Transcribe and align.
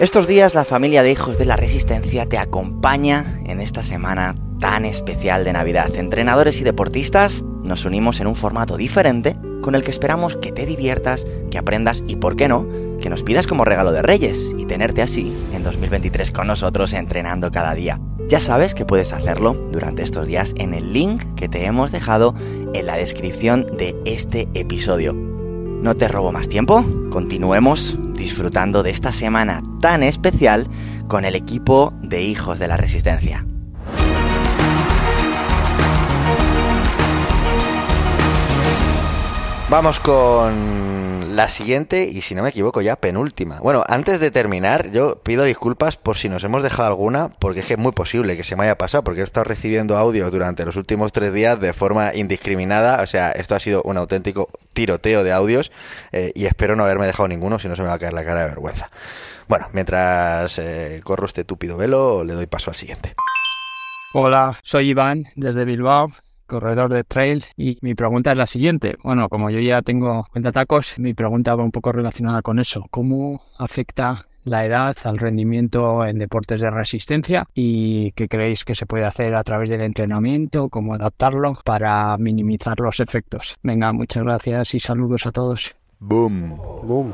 Estos 0.00 0.28
días 0.28 0.54
la 0.54 0.64
familia 0.64 1.02
de 1.02 1.10
Hijos 1.10 1.38
de 1.38 1.44
la 1.44 1.56
Resistencia 1.56 2.24
te 2.24 2.38
acompaña 2.38 3.36
en 3.46 3.60
esta 3.60 3.82
semana 3.82 4.36
tan 4.60 4.84
especial 4.84 5.42
de 5.42 5.52
Navidad. 5.52 5.92
Entrenadores 5.92 6.60
y 6.60 6.64
deportistas 6.64 7.42
nos 7.64 7.84
unimos 7.84 8.20
en 8.20 8.28
un 8.28 8.36
formato 8.36 8.76
diferente 8.76 9.36
con 9.60 9.74
el 9.74 9.82
que 9.82 9.90
esperamos 9.90 10.36
que 10.36 10.52
te 10.52 10.66
diviertas, 10.66 11.26
que 11.50 11.58
aprendas 11.58 12.04
y, 12.06 12.14
por 12.14 12.36
qué 12.36 12.46
no, 12.46 12.68
que 13.00 13.10
nos 13.10 13.24
pidas 13.24 13.48
como 13.48 13.64
regalo 13.64 13.90
de 13.90 14.02
Reyes 14.02 14.54
y 14.56 14.66
tenerte 14.66 15.02
así 15.02 15.36
en 15.52 15.64
2023 15.64 16.30
con 16.30 16.46
nosotros 16.46 16.92
entrenando 16.92 17.50
cada 17.50 17.74
día. 17.74 18.00
Ya 18.28 18.38
sabes 18.38 18.76
que 18.76 18.86
puedes 18.86 19.12
hacerlo 19.12 19.54
durante 19.72 20.04
estos 20.04 20.28
días 20.28 20.54
en 20.58 20.74
el 20.74 20.92
link 20.92 21.24
que 21.34 21.48
te 21.48 21.64
hemos 21.64 21.90
dejado 21.90 22.36
en 22.72 22.86
la 22.86 22.94
descripción 22.94 23.66
de 23.76 23.96
este 24.04 24.46
episodio. 24.54 25.27
No 25.80 25.94
te 25.94 26.08
robo 26.08 26.32
más 26.32 26.48
tiempo, 26.48 26.84
continuemos 27.10 27.96
disfrutando 28.14 28.82
de 28.82 28.90
esta 28.90 29.12
semana 29.12 29.62
tan 29.80 30.02
especial 30.02 30.68
con 31.06 31.24
el 31.24 31.36
equipo 31.36 31.92
de 32.02 32.22
Hijos 32.22 32.58
de 32.58 32.66
la 32.66 32.76
Resistencia. 32.76 33.46
Vamos 39.70 40.00
con 40.00 40.97
la 41.38 41.48
siguiente 41.48 42.04
y 42.04 42.20
si 42.22 42.34
no 42.34 42.42
me 42.42 42.48
equivoco 42.48 42.82
ya 42.82 42.96
penúltima. 42.96 43.60
Bueno, 43.60 43.84
antes 43.86 44.18
de 44.18 44.32
terminar, 44.32 44.90
yo 44.90 45.22
pido 45.22 45.44
disculpas 45.44 45.96
por 45.96 46.18
si 46.18 46.28
nos 46.28 46.42
hemos 46.42 46.64
dejado 46.64 46.88
alguna, 46.88 47.28
porque 47.38 47.60
es 47.60 47.66
que 47.66 47.74
es 47.74 47.78
muy 47.78 47.92
posible 47.92 48.36
que 48.36 48.42
se 48.42 48.56
me 48.56 48.64
haya 48.64 48.76
pasado, 48.76 49.04
porque 49.04 49.20
he 49.20 49.24
estado 49.24 49.44
recibiendo 49.44 49.96
audio 49.96 50.28
durante 50.32 50.64
los 50.64 50.74
últimos 50.74 51.12
tres 51.12 51.32
días 51.32 51.60
de 51.60 51.72
forma 51.72 52.12
indiscriminada. 52.12 53.00
O 53.02 53.06
sea, 53.06 53.30
esto 53.30 53.54
ha 53.54 53.60
sido 53.60 53.82
un 53.84 53.96
auténtico 53.96 54.48
tiroteo 54.72 55.22
de 55.22 55.30
audios 55.32 55.70
eh, 56.10 56.32
y 56.34 56.46
espero 56.46 56.74
no 56.74 56.82
haberme 56.82 57.06
dejado 57.06 57.28
ninguno, 57.28 57.60
si 57.60 57.68
no 57.68 57.76
se 57.76 57.82
me 57.82 57.88
va 57.88 57.94
a 57.94 57.98
caer 58.00 58.14
la 58.14 58.24
cara 58.24 58.40
de 58.40 58.48
vergüenza. 58.48 58.90
Bueno, 59.46 59.68
mientras 59.72 60.58
eh, 60.58 61.00
corro 61.04 61.26
este 61.26 61.44
túpido 61.44 61.76
velo, 61.76 62.24
le 62.24 62.32
doy 62.32 62.48
paso 62.48 62.70
al 62.70 62.76
siguiente. 62.76 63.14
Hola, 64.12 64.58
soy 64.64 64.90
Iván 64.90 65.26
desde 65.36 65.64
Bilbao 65.64 66.10
corredor 66.48 66.92
de 66.92 67.04
trails 67.04 67.52
y 67.56 67.78
mi 67.82 67.94
pregunta 67.94 68.32
es 68.32 68.38
la 68.38 68.48
siguiente. 68.48 68.96
Bueno, 69.04 69.28
como 69.28 69.50
yo 69.50 69.60
ya 69.60 69.82
tengo 69.82 70.24
cuenta 70.32 70.50
tacos, 70.50 70.98
mi 70.98 71.14
pregunta 71.14 71.54
va 71.54 71.62
un 71.62 71.70
poco 71.70 71.92
relacionada 71.92 72.42
con 72.42 72.58
eso. 72.58 72.84
¿Cómo 72.90 73.42
afecta 73.58 74.26
la 74.48 74.64
edad 74.64 74.96
al 75.04 75.18
rendimiento 75.18 76.04
en 76.04 76.18
deportes 76.18 76.60
de 76.60 76.70
resistencia 76.70 77.46
y 77.54 78.10
qué 78.12 78.28
creéis 78.28 78.64
que 78.64 78.74
se 78.74 78.86
puede 78.86 79.04
hacer 79.04 79.34
a 79.34 79.44
través 79.44 79.68
del 79.68 79.82
entrenamiento, 79.82 80.68
cómo 80.68 80.94
adaptarlo 80.94 81.58
para 81.64 82.16
minimizar 82.18 82.80
los 82.80 83.00
efectos. 83.00 83.56
Venga, 83.62 83.92
muchas 83.92 84.22
gracias 84.22 84.74
y 84.74 84.80
saludos 84.80 85.26
a 85.26 85.32
todos. 85.32 85.76
Boom. 86.00 86.56
Boom. 86.82 87.12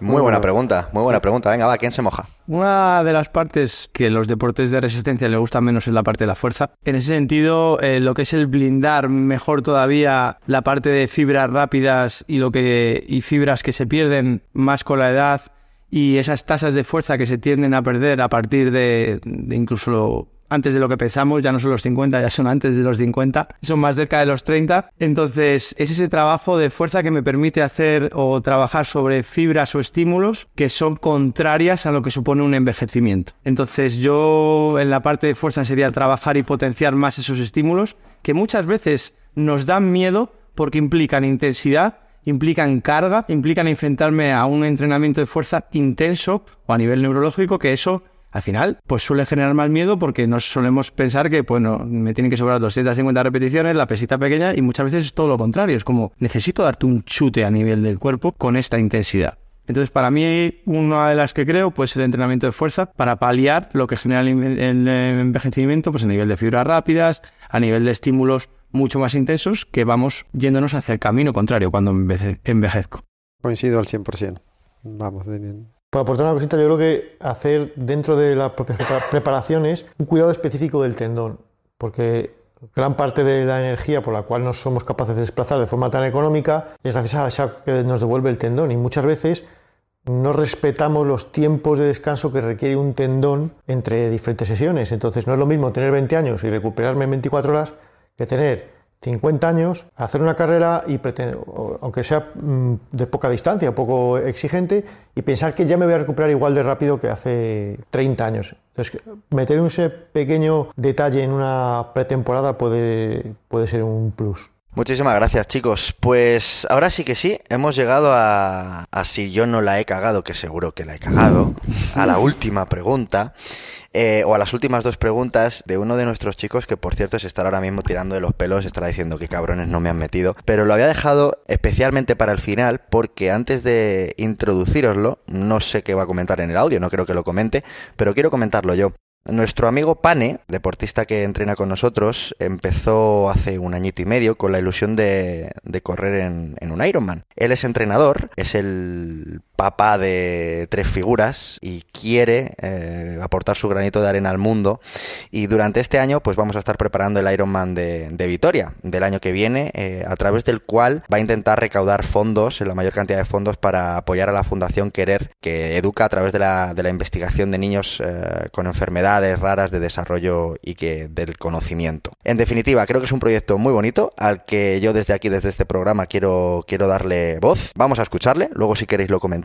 Muy 0.00 0.20
buena 0.20 0.40
pregunta, 0.40 0.88
muy 0.92 1.02
buena 1.02 1.20
pregunta. 1.20 1.50
Venga, 1.50 1.66
va, 1.66 1.78
¿quién 1.78 1.92
se 1.92 2.02
moja? 2.02 2.26
Una 2.46 3.02
de 3.04 3.12
las 3.12 3.28
partes 3.28 3.88
que 3.92 4.10
los 4.10 4.28
deportes 4.28 4.70
de 4.70 4.80
resistencia 4.80 5.28
le 5.28 5.36
gustan 5.36 5.64
menos 5.64 5.86
es 5.86 5.94
la 5.94 6.02
parte 6.02 6.24
de 6.24 6.28
la 6.28 6.34
fuerza. 6.34 6.70
En 6.84 6.96
ese 6.96 7.08
sentido, 7.08 7.80
eh, 7.80 8.00
lo 8.00 8.14
que 8.14 8.22
es 8.22 8.32
el 8.32 8.46
blindar 8.46 9.08
mejor 9.08 9.62
todavía 9.62 10.38
la 10.46 10.62
parte 10.62 10.90
de 10.90 11.08
fibras 11.08 11.50
rápidas 11.50 12.24
y 12.28 12.38
lo 12.38 12.50
que 12.50 13.04
y 13.08 13.22
fibras 13.22 13.62
que 13.62 13.72
se 13.72 13.86
pierden 13.86 14.42
más 14.52 14.84
con 14.84 14.98
la 14.98 15.10
edad 15.10 15.42
y 15.90 16.18
esas 16.18 16.44
tasas 16.44 16.74
de 16.74 16.84
fuerza 16.84 17.16
que 17.16 17.26
se 17.26 17.38
tienden 17.38 17.72
a 17.72 17.82
perder 17.82 18.20
a 18.20 18.28
partir 18.28 18.70
de, 18.72 19.20
de 19.24 19.56
incluso 19.56 20.28
antes 20.48 20.74
de 20.74 20.80
lo 20.80 20.88
que 20.88 20.96
pensamos, 20.96 21.42
ya 21.42 21.52
no 21.52 21.60
son 21.60 21.70
los 21.70 21.82
50, 21.82 22.20
ya 22.20 22.30
son 22.30 22.46
antes 22.46 22.76
de 22.76 22.82
los 22.82 22.98
50, 22.98 23.48
son 23.62 23.78
más 23.80 23.96
cerca 23.96 24.20
de 24.20 24.26
los 24.26 24.44
30. 24.44 24.90
Entonces, 24.98 25.74
es 25.78 25.90
ese 25.90 26.08
trabajo 26.08 26.58
de 26.58 26.70
fuerza 26.70 27.02
que 27.02 27.10
me 27.10 27.22
permite 27.22 27.62
hacer 27.62 28.10
o 28.12 28.40
trabajar 28.40 28.86
sobre 28.86 29.22
fibras 29.22 29.74
o 29.74 29.80
estímulos 29.80 30.48
que 30.54 30.68
son 30.68 30.96
contrarias 30.96 31.86
a 31.86 31.92
lo 31.92 32.02
que 32.02 32.10
supone 32.10 32.42
un 32.42 32.54
envejecimiento. 32.54 33.32
Entonces, 33.44 33.96
yo 33.96 34.78
en 34.78 34.90
la 34.90 35.02
parte 35.02 35.26
de 35.26 35.34
fuerza 35.34 35.64
sería 35.64 35.90
trabajar 35.90 36.36
y 36.36 36.42
potenciar 36.42 36.94
más 36.94 37.18
esos 37.18 37.38
estímulos 37.38 37.96
que 38.22 38.34
muchas 38.34 38.66
veces 38.66 39.14
nos 39.34 39.66
dan 39.66 39.92
miedo 39.92 40.32
porque 40.54 40.78
implican 40.78 41.24
intensidad 41.24 41.98
implican 42.24 42.80
carga, 42.80 43.24
implican 43.28 43.68
enfrentarme 43.68 44.32
a 44.32 44.46
un 44.46 44.64
entrenamiento 44.64 45.20
de 45.20 45.26
fuerza 45.26 45.66
intenso 45.72 46.44
o 46.66 46.72
a 46.72 46.78
nivel 46.78 47.02
neurológico, 47.02 47.58
que 47.58 47.72
eso 47.72 48.02
al 48.34 48.42
final, 48.42 48.80
pues 48.88 49.04
suele 49.04 49.24
generar 49.26 49.54
más 49.54 49.70
miedo 49.70 49.96
porque 49.96 50.26
nos 50.26 50.50
solemos 50.50 50.90
pensar 50.90 51.30
que, 51.30 51.42
bueno, 51.42 51.78
me 51.86 52.14
tienen 52.14 52.30
que 52.30 52.36
sobrar 52.36 52.58
250 52.58 53.22
repeticiones, 53.22 53.76
la 53.76 53.86
pesita 53.86 54.18
pequeña, 54.18 54.56
y 54.56 54.60
muchas 54.60 54.86
veces 54.86 55.06
es 55.06 55.14
todo 55.14 55.28
lo 55.28 55.38
contrario. 55.38 55.76
Es 55.76 55.84
como, 55.84 56.12
necesito 56.18 56.64
darte 56.64 56.84
un 56.84 57.04
chute 57.04 57.44
a 57.44 57.50
nivel 57.52 57.84
del 57.84 58.00
cuerpo 58.00 58.32
con 58.32 58.56
esta 58.56 58.76
intensidad. 58.76 59.38
Entonces, 59.68 59.92
para 59.92 60.10
mí, 60.10 60.62
una 60.66 61.10
de 61.10 61.14
las 61.14 61.32
que 61.32 61.46
creo, 61.46 61.70
pues 61.70 61.94
el 61.94 62.02
entrenamiento 62.02 62.46
de 62.46 62.52
fuerza 62.52 62.86
para 62.86 63.20
paliar 63.20 63.68
lo 63.72 63.86
que 63.86 63.96
genera 63.96 64.22
el 64.22 64.88
envejecimiento, 64.88 65.92
pues 65.92 66.02
a 66.02 66.08
nivel 66.08 66.26
de 66.26 66.36
fibras 66.36 66.66
rápidas, 66.66 67.22
a 67.48 67.60
nivel 67.60 67.84
de 67.84 67.92
estímulos 67.92 68.50
mucho 68.72 68.98
más 68.98 69.14
intensos, 69.14 69.64
que 69.64 69.84
vamos 69.84 70.26
yéndonos 70.32 70.74
hacia 70.74 70.92
el 70.92 70.98
camino 70.98 71.32
contrario 71.32 71.70
cuando 71.70 71.92
envejezco. 71.92 73.04
Coincido 73.40 73.78
al 73.78 73.84
100%. 73.84 74.40
Vamos, 74.82 75.24
bien. 75.24 75.73
Por 75.94 76.00
aportar 76.00 76.26
una 76.26 76.34
cosita, 76.34 76.56
yo 76.56 76.64
creo 76.64 76.76
que 76.76 77.16
hacer 77.20 77.72
dentro 77.76 78.16
de 78.16 78.34
las 78.34 78.50
propias 78.50 78.80
preparaciones 79.12 79.86
un 79.96 80.06
cuidado 80.06 80.32
específico 80.32 80.82
del 80.82 80.96
tendón, 80.96 81.38
porque 81.78 82.34
gran 82.74 82.96
parte 82.96 83.22
de 83.22 83.44
la 83.44 83.60
energía 83.60 84.02
por 84.02 84.12
la 84.12 84.22
cual 84.22 84.42
no 84.42 84.52
somos 84.52 84.82
capaces 84.82 85.14
de 85.14 85.20
desplazar 85.20 85.60
de 85.60 85.68
forma 85.68 85.90
tan 85.90 86.02
económica 86.02 86.70
es 86.82 86.94
gracias 86.94 87.14
al 87.14 87.30
shock 87.30 87.62
que 87.62 87.84
nos 87.84 88.00
devuelve 88.00 88.28
el 88.28 88.38
tendón 88.38 88.72
y 88.72 88.76
muchas 88.76 89.04
veces 89.04 89.44
no 90.04 90.32
respetamos 90.32 91.06
los 91.06 91.30
tiempos 91.30 91.78
de 91.78 91.84
descanso 91.84 92.32
que 92.32 92.40
requiere 92.40 92.74
un 92.74 92.94
tendón 92.94 93.52
entre 93.68 94.10
diferentes 94.10 94.48
sesiones. 94.48 94.90
Entonces 94.90 95.28
no 95.28 95.34
es 95.34 95.38
lo 95.38 95.46
mismo 95.46 95.70
tener 95.70 95.92
20 95.92 96.16
años 96.16 96.42
y 96.42 96.50
recuperarme 96.50 97.04
en 97.04 97.10
24 97.10 97.52
horas 97.52 97.74
que 98.16 98.26
tener 98.26 98.68
50 99.02 99.48
años, 99.48 99.86
hacer 99.96 100.22
una 100.22 100.34
carrera 100.34 100.82
y 100.86 100.98
aunque 101.80 102.02
sea 102.02 102.30
mm, 102.34 102.74
de 102.92 103.06
poca 103.06 103.28
distancia, 103.28 103.74
poco 103.74 104.18
exigente, 104.18 104.84
y 105.14 105.22
pensar 105.22 105.54
que 105.54 105.66
ya 105.66 105.76
me 105.76 105.84
voy 105.84 105.94
a 105.94 105.98
recuperar 105.98 106.30
igual 106.30 106.54
de 106.54 106.62
rápido 106.62 106.98
que 106.98 107.08
hace 107.08 107.78
30 107.90 108.24
años. 108.24 108.56
Entonces, 108.70 109.02
meter 109.30 109.58
ese 109.58 109.90
pequeño 109.90 110.68
detalle 110.76 111.22
en 111.22 111.32
una 111.32 111.90
pretemporada 111.94 112.58
puede, 112.58 113.34
puede 113.48 113.66
ser 113.66 113.82
un 113.82 114.12
plus. 114.12 114.50
Muchísimas 114.74 115.14
gracias 115.14 115.46
chicos. 115.46 115.94
Pues 116.00 116.66
ahora 116.68 116.90
sí 116.90 117.04
que 117.04 117.14
sí, 117.14 117.38
hemos 117.48 117.76
llegado 117.76 118.12
a, 118.12 118.86
a 118.90 119.04
si 119.04 119.30
yo 119.30 119.46
no 119.46 119.60
la 119.60 119.78
he 119.78 119.84
cagado, 119.84 120.24
que 120.24 120.34
seguro 120.34 120.72
que 120.72 120.84
la 120.84 120.96
he 120.96 120.98
cagado, 120.98 121.54
a 121.94 122.06
la 122.06 122.18
última 122.18 122.68
pregunta. 122.68 123.34
Eh, 123.96 124.24
o 124.26 124.34
a 124.34 124.38
las 124.38 124.52
últimas 124.52 124.82
dos 124.82 124.96
preguntas 124.96 125.62
de 125.66 125.78
uno 125.78 125.96
de 125.96 126.04
nuestros 126.04 126.36
chicos 126.36 126.66
que 126.66 126.76
por 126.76 126.96
cierto 126.96 127.16
se 127.20 127.28
estará 127.28 127.48
ahora 127.48 127.60
mismo 127.60 127.82
tirando 127.82 128.16
de 128.16 128.20
los 128.20 128.32
pelos, 128.32 128.64
estará 128.64 128.88
diciendo 128.88 129.18
que 129.18 129.28
cabrones 129.28 129.68
no 129.68 129.78
me 129.78 129.88
han 129.88 129.96
metido, 129.96 130.34
pero 130.44 130.64
lo 130.64 130.74
había 130.74 130.88
dejado 130.88 131.44
especialmente 131.46 132.16
para 132.16 132.32
el 132.32 132.40
final 132.40 132.80
porque 132.90 133.30
antes 133.30 133.62
de 133.62 134.12
introduciroslo, 134.16 135.20
no 135.28 135.60
sé 135.60 135.84
qué 135.84 135.94
va 135.94 136.02
a 136.02 136.06
comentar 136.06 136.40
en 136.40 136.50
el 136.50 136.56
audio, 136.56 136.80
no 136.80 136.90
creo 136.90 137.06
que 137.06 137.14
lo 137.14 137.22
comente, 137.22 137.62
pero 137.94 138.14
quiero 138.14 138.32
comentarlo 138.32 138.74
yo. 138.74 138.92
Nuestro 139.26 139.68
amigo 139.68 140.02
Pane, 140.02 140.40
deportista 140.48 141.06
que 141.06 141.22
entrena 141.22 141.54
con 141.54 141.70
nosotros, 141.70 142.34
empezó 142.40 143.30
hace 143.30 143.58
un 143.58 143.72
añito 143.72 144.02
y 144.02 144.06
medio 144.06 144.36
con 144.36 144.52
la 144.52 144.58
ilusión 144.58 144.96
de, 144.96 145.50
correr 145.82 146.20
en, 146.20 146.56
en, 146.60 146.72
un 146.72 146.84
Ironman. 146.84 147.24
Él 147.34 147.52
es 147.52 147.64
entrenador, 147.64 148.30
es 148.36 148.54
el 148.54 149.40
papá 149.56 149.98
de 149.98 150.66
tres 150.70 150.88
figuras 150.88 151.58
y 151.60 151.82
quiere 151.82 152.52
eh, 152.60 153.18
aportar 153.22 153.56
su 153.56 153.68
granito 153.68 154.02
de 154.02 154.08
arena 154.08 154.30
al 154.30 154.38
mundo. 154.38 154.80
Y 155.30 155.46
durante 155.46 155.80
este 155.80 155.98
año, 155.98 156.20
pues 156.20 156.36
vamos 156.36 156.56
a 156.56 156.58
estar 156.58 156.76
preparando 156.76 157.20
el 157.20 157.32
Ironman 157.32 157.74
de, 157.74 158.08
de 158.10 158.26
Vitoria 158.26 158.74
del 158.82 159.02
año 159.02 159.20
que 159.20 159.32
viene, 159.32 159.70
eh, 159.74 160.04
a 160.06 160.16
través 160.16 160.44
del 160.44 160.60
cual 160.62 161.02
va 161.12 161.18
a 161.18 161.20
intentar 161.20 161.60
recaudar 161.60 162.04
fondos, 162.04 162.60
la 162.60 162.74
mayor 162.74 162.92
cantidad 162.92 163.18
de 163.18 163.24
fondos, 163.24 163.56
para 163.56 163.96
apoyar 163.96 164.28
a 164.28 164.32
la 164.32 164.44
Fundación 164.44 164.90
Querer, 164.90 165.30
que 165.40 165.76
educa 165.76 166.04
a 166.04 166.08
través 166.08 166.32
de 166.32 166.40
la, 166.40 166.74
de 166.74 166.82
la 166.82 166.88
investigación 166.88 167.50
de 167.50 167.58
niños 167.58 168.02
eh, 168.04 168.48
con 168.52 168.66
enfermedades 168.66 169.38
raras 169.38 169.70
de 169.70 169.80
desarrollo 169.80 170.56
y 170.62 170.74
que 170.74 171.08
del 171.08 171.38
conocimiento. 171.38 172.12
En 172.24 172.36
definitiva, 172.36 172.86
creo 172.86 173.00
que 173.00 173.06
es 173.06 173.12
un 173.12 173.20
proyecto 173.20 173.58
muy 173.58 173.72
bonito 173.72 174.12
al 174.16 174.44
que 174.44 174.80
yo 174.80 174.92
desde 174.92 175.14
aquí, 175.14 175.28
desde 175.28 175.48
este 175.48 175.64
programa, 175.64 176.06
quiero, 176.06 176.64
quiero 176.66 176.88
darle 176.88 177.38
voz. 177.40 177.72
Vamos 177.76 177.98
a 177.98 178.02
escucharle, 178.02 178.48
luego 178.52 178.76
si 178.76 178.86
queréis 178.86 179.10
lo 179.10 179.20
comentamos 179.20 179.43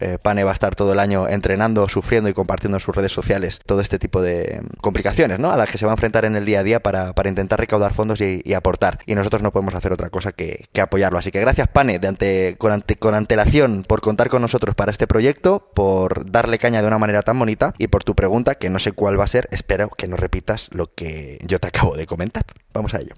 Eh, 0.00 0.18
Pane 0.22 0.44
va 0.44 0.50
a 0.50 0.54
estar 0.54 0.74
todo 0.74 0.92
el 0.92 0.98
año 0.98 1.28
entrenando, 1.28 1.88
sufriendo 1.88 2.28
y 2.28 2.34
compartiendo 2.34 2.76
en 2.76 2.80
sus 2.80 2.94
redes 2.94 3.12
sociales 3.12 3.60
todo 3.64 3.80
este 3.80 3.98
tipo 3.98 4.20
de 4.20 4.60
complicaciones, 4.80 5.38
¿no? 5.38 5.50
A 5.50 5.56
las 5.56 5.70
que 5.70 5.78
se 5.78 5.86
va 5.86 5.92
a 5.92 5.94
enfrentar 5.94 6.24
en 6.24 6.36
el 6.36 6.44
día 6.44 6.60
a 6.60 6.62
día 6.62 6.80
para, 6.80 7.12
intentar 7.24 7.58
recaudar 7.58 7.94
fondos 7.94 8.20
y, 8.20 8.54
aportar. 8.54 8.98
Y 9.06 9.14
nosotros 9.14 9.42
no 9.42 9.52
podemos 9.52 9.74
hacer 9.74 9.92
otra 9.92 10.10
cosa 10.10 10.32
que, 10.32 10.66
apoyarlo. 10.80 11.18
Así 11.18 11.30
que 11.30 11.40
gracias, 11.40 11.68
Pane, 11.68 12.00
con, 12.58 12.82
con 12.98 13.14
antelación 13.14 13.84
por 13.86 14.00
contar 14.00 14.28
con 14.28 14.42
nosotros 14.42 14.74
para 14.74 14.90
este 14.90 15.06
proyecto, 15.06 15.70
por 15.74 16.30
darle 16.30 16.58
caña 16.58 16.82
de 16.82 16.88
una 16.88 16.98
manera 16.98 17.22
tan 17.22 17.38
bonita 17.38 17.72
y 17.78 17.88
por 17.88 18.04
tu 18.04 18.14
pregunta, 18.14 18.56
que 18.56 18.70
no 18.70 18.78
sé 18.78 18.92
cuál 18.92 19.18
va 19.18 19.24
a 19.24 19.28
ser. 19.28 19.48
Espero 19.52 19.88
que 19.88 20.08
no 20.08 20.16
repitas 20.16 20.70
lo 20.72 20.92
que 20.92 21.38
yo 21.46 21.60
te 21.60 21.68
acabo 21.68 21.96
de 21.96 22.06
comentar. 22.06 22.44
Vamos 22.72 22.94
a 22.94 22.98
ello. 22.98 23.14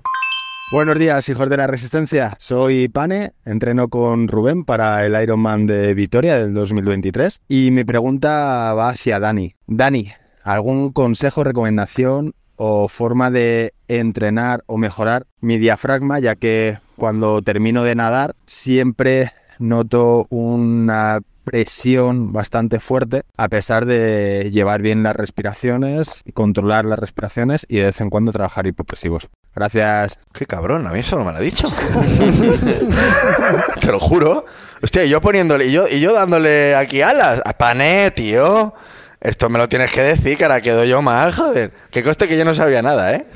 Buenos 0.71 0.99
días, 0.99 1.27
hijos 1.31 1.49
de 1.49 1.57
la 1.57 1.67
Resistencia. 1.67 2.37
Soy 2.39 2.89
Pane, 2.89 3.33
entreno 3.47 3.89
con 3.89 4.29
Rubén 4.29 4.65
para 4.65 5.07
el 5.07 5.19
Ironman 5.19 5.65
de 5.67 5.95
Vitoria 5.95 6.39
del 6.39 6.53
2023 6.53 7.41
y 7.49 7.71
mi 7.71 7.85
pregunta 7.85 8.75
va 8.75 8.91
hacia 8.91 9.19
Dani. 9.19 9.55
Dani, 9.67 10.13
¿algún 10.43 10.93
consejo, 10.93 11.43
recomendación 11.43 12.35
o 12.57 12.89
forma 12.89 13.31
de 13.31 13.73
entrenar 13.89 14.63
o 14.67 14.77
mejorar 14.77 15.27
mi 15.41 15.57
diafragma, 15.57 16.19
ya 16.19 16.37
que 16.37 16.77
cuando 16.97 17.41
termino 17.41 17.83
de 17.83 17.95
nadar 17.95 18.37
siempre 18.47 19.33
noto 19.59 20.27
una 20.29 21.21
presión 21.49 22.33
bastante 22.33 22.81
fuerte, 22.81 23.23
a 23.37 23.49
pesar 23.49 23.87
de 23.87 24.51
llevar 24.53 24.83
bien 24.83 25.03
las 25.03 25.17
respiraciones, 25.17 26.23
controlar 26.35 26.85
las 26.85 26.99
respiraciones 26.99 27.67
y 27.69 27.79
de 27.79 27.85
vez 27.85 28.01
en 28.01 28.11
cuando 28.11 28.33
trabajar 28.33 28.67
hipopresivos. 28.67 29.29
Gracias. 29.55 30.19
Qué 30.33 30.47
cabrón, 30.47 30.87
a 30.87 30.93
mí 30.93 31.01
eso 31.01 31.19
no 31.19 31.25
me 31.25 31.33
lo 31.33 31.39
ha 31.39 31.41
dicho. 31.41 31.69
Te 33.81 33.93
lo 33.93 33.99
juro. 33.99 34.45
Hostia, 34.83 35.05
y 35.05 35.09
yo 35.09 35.21
poniéndole, 35.21 35.67
y 35.67 35.73
yo, 35.73 35.89
y 35.89 36.01
yo 36.01 36.13
dándole 36.13 36.77
aquí 36.77 37.03
alas. 37.03 37.41
A 37.45 37.53
pané, 37.55 38.11
tío. 38.11 38.75
Esto 39.21 39.49
me 39.49 39.59
lo 39.59 39.69
tienes 39.69 39.91
que 39.91 40.03
decir, 40.03 40.39
que 40.39 40.45
ahora 40.45 40.61
quedo 40.61 40.85
yo 40.85 41.03
mal, 41.03 41.33
joder. 41.33 41.73
Que 41.91 42.05
coste 42.05 42.29
que 42.29 42.39
yo 42.39 42.45
no 42.45 42.55
sabía 42.55 42.83
nada, 42.83 43.15
¿eh? 43.15 43.27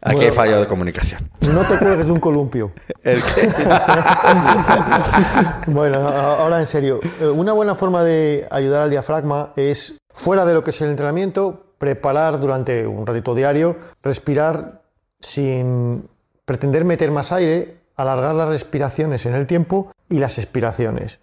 Aquí 0.00 0.24
hay 0.24 0.30
fallo 0.30 0.58
de 0.58 0.66
comunicación. 0.66 1.28
No 1.40 1.60
te 1.66 1.78
cuelgues 1.78 2.06
de 2.06 2.12
un 2.12 2.20
columpio. 2.20 2.72
¿El 3.02 3.22
qué? 3.22 3.48
bueno, 5.66 6.08
ahora 6.08 6.60
en 6.60 6.66
serio. 6.66 7.00
Eh, 7.20 7.26
una 7.26 7.52
buena 7.52 7.74
forma 7.74 8.02
de 8.02 8.46
ayudar 8.50 8.82
al 8.82 8.90
diafragma 8.90 9.52
es, 9.56 9.98
fuera 10.08 10.46
de 10.46 10.54
lo 10.54 10.62
que 10.62 10.70
es 10.70 10.80
el 10.80 10.88
entrenamiento, 10.88 11.74
preparar 11.76 12.40
durante 12.40 12.86
un 12.86 13.06
ratito 13.06 13.34
diario, 13.34 13.76
respirar 14.02 14.80
sin 15.20 16.08
pretender 16.46 16.86
meter 16.86 17.10
más 17.10 17.32
aire, 17.32 17.76
alargar 17.96 18.34
las 18.34 18.48
respiraciones 18.48 19.26
en 19.26 19.34
el 19.34 19.46
tiempo 19.46 19.92
y 20.08 20.18
las 20.18 20.38
expiraciones. 20.38 21.20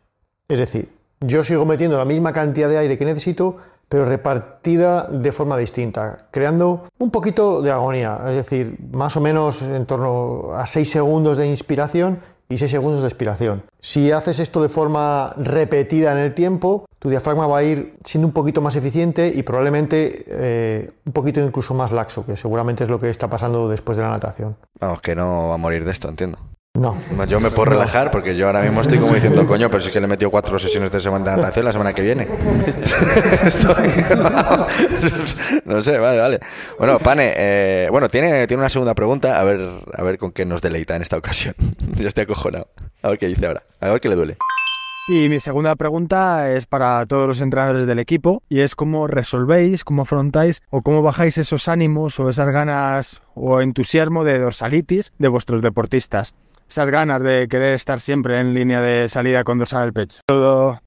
Es 0.47 0.59
decir, 0.59 0.89
yo 1.19 1.43
sigo 1.43 1.65
metiendo 1.65 1.97
la 1.97 2.05
misma 2.05 2.33
cantidad 2.33 2.69
de 2.69 2.77
aire 2.77 2.97
que 2.97 3.05
necesito, 3.05 3.57
pero 3.93 4.05
repartida 4.05 5.05
de 5.05 5.31
forma 5.31 5.55
distinta, 5.55 6.17
creando 6.31 6.81
un 6.97 7.11
poquito 7.11 7.61
de 7.61 7.69
agonía, 7.69 8.19
es 8.29 8.37
decir, 8.37 8.75
más 8.91 9.15
o 9.17 9.21
menos 9.21 9.61
en 9.61 9.85
torno 9.85 10.55
a 10.55 10.65
6 10.65 10.89
segundos 10.89 11.37
de 11.37 11.45
inspiración 11.45 12.17
y 12.49 12.57
6 12.57 12.71
segundos 12.71 13.01
de 13.01 13.07
expiración. 13.07 13.61
Si 13.79 14.11
haces 14.11 14.39
esto 14.39 14.63
de 14.63 14.69
forma 14.69 15.35
repetida 15.37 16.11
en 16.11 16.17
el 16.17 16.33
tiempo, 16.33 16.87
tu 16.97 17.11
diafragma 17.11 17.45
va 17.45 17.59
a 17.59 17.63
ir 17.63 17.95
siendo 18.03 18.27
un 18.27 18.33
poquito 18.33 18.61
más 18.61 18.75
eficiente 18.75 19.31
y 19.31 19.43
probablemente 19.43 20.25
eh, 20.27 20.89
un 21.05 21.13
poquito 21.13 21.39
incluso 21.41 21.75
más 21.75 21.91
laxo, 21.91 22.25
que 22.25 22.35
seguramente 22.35 22.83
es 22.83 22.89
lo 22.89 22.99
que 22.99 23.11
está 23.11 23.29
pasando 23.29 23.69
después 23.69 23.95
de 23.95 24.01
la 24.01 24.09
natación. 24.09 24.57
Vamos, 24.79 25.01
que 25.01 25.13
no 25.13 25.49
va 25.49 25.53
a 25.53 25.57
morir 25.57 25.85
de 25.85 25.91
esto, 25.91 26.09
entiendo. 26.09 26.39
No. 26.75 26.97
Yo 27.27 27.39
me 27.39 27.51
puedo 27.51 27.65
relajar 27.65 28.09
porque 28.09 28.35
yo 28.35 28.47
ahora 28.47 28.63
mismo 28.63 28.81
estoy 28.81 28.97
como 28.97 29.13
diciendo, 29.13 29.45
coño, 29.45 29.69
pero 29.69 29.81
si 29.81 29.89
es 29.89 29.93
que 29.93 29.99
le 29.99 30.05
he 30.05 30.09
metido 30.09 30.31
cuatro 30.31 30.57
sesiones 30.57 30.91
de 30.91 30.99
semana 30.99 31.29
de 31.29 31.37
natación 31.37 31.65
la 31.65 31.71
semana 31.71 31.93
que 31.93 32.01
viene. 32.01 32.25
no 35.65 35.83
sé, 35.83 35.99
vale, 35.99 36.19
vale. 36.19 36.39
Bueno, 36.79 36.97
Pane, 36.97 37.33
eh, 37.37 37.89
bueno, 37.91 38.09
tiene, 38.09 38.47
tiene 38.47 38.61
una 38.61 38.71
segunda 38.71 38.95
pregunta, 38.95 39.39
a 39.39 39.43
ver, 39.43 39.69
a 39.93 40.01
ver 40.01 40.17
con 40.17 40.31
qué 40.31 40.47
nos 40.47 40.63
deleita 40.63 40.95
en 40.95 41.03
esta 41.03 41.15
ocasión. 41.15 41.53
yo 41.95 42.07
estoy 42.07 42.23
acojonado. 42.23 42.67
A 43.03 43.09
ver 43.09 43.19
qué 43.19 43.27
dice 43.27 43.45
ahora, 43.45 43.61
a 43.79 43.89
ver 43.89 44.01
qué 44.01 44.09
le 44.09 44.15
duele. 44.15 44.37
Y 45.09 45.29
mi 45.29 45.39
segunda 45.39 45.75
pregunta 45.75 46.53
es 46.53 46.65
para 46.65 47.05
todos 47.05 47.27
los 47.27 47.39
entrenadores 47.39 47.85
del 47.85 47.99
equipo 47.99 48.41
y 48.49 48.61
es 48.61 48.73
cómo 48.73 49.05
resolvéis, 49.05 49.83
cómo 49.83 50.01
afrontáis 50.01 50.63
o 50.71 50.81
cómo 50.81 51.03
bajáis 51.03 51.37
esos 51.37 51.67
ánimos 51.67 52.19
o 52.19 52.29
esas 52.29 52.49
ganas 52.49 53.21
o 53.35 53.61
entusiasmo 53.61 54.23
de 54.23 54.39
dorsalitis 54.39 55.13
de 55.19 55.27
vuestros 55.27 55.61
deportistas 55.61 56.33
esas 56.73 56.89
ganas 56.89 57.21
de 57.21 57.47
querer 57.47 57.75
estar 57.75 57.99
siempre 57.99 58.39
en 58.39 58.55
línea 58.55 58.81
de 58.81 59.07
salida 59.07 59.43
cuando 59.43 59.63
sale 59.63 59.85
el 59.85 59.93
pecho. 59.93 60.21
Todo 60.25 60.81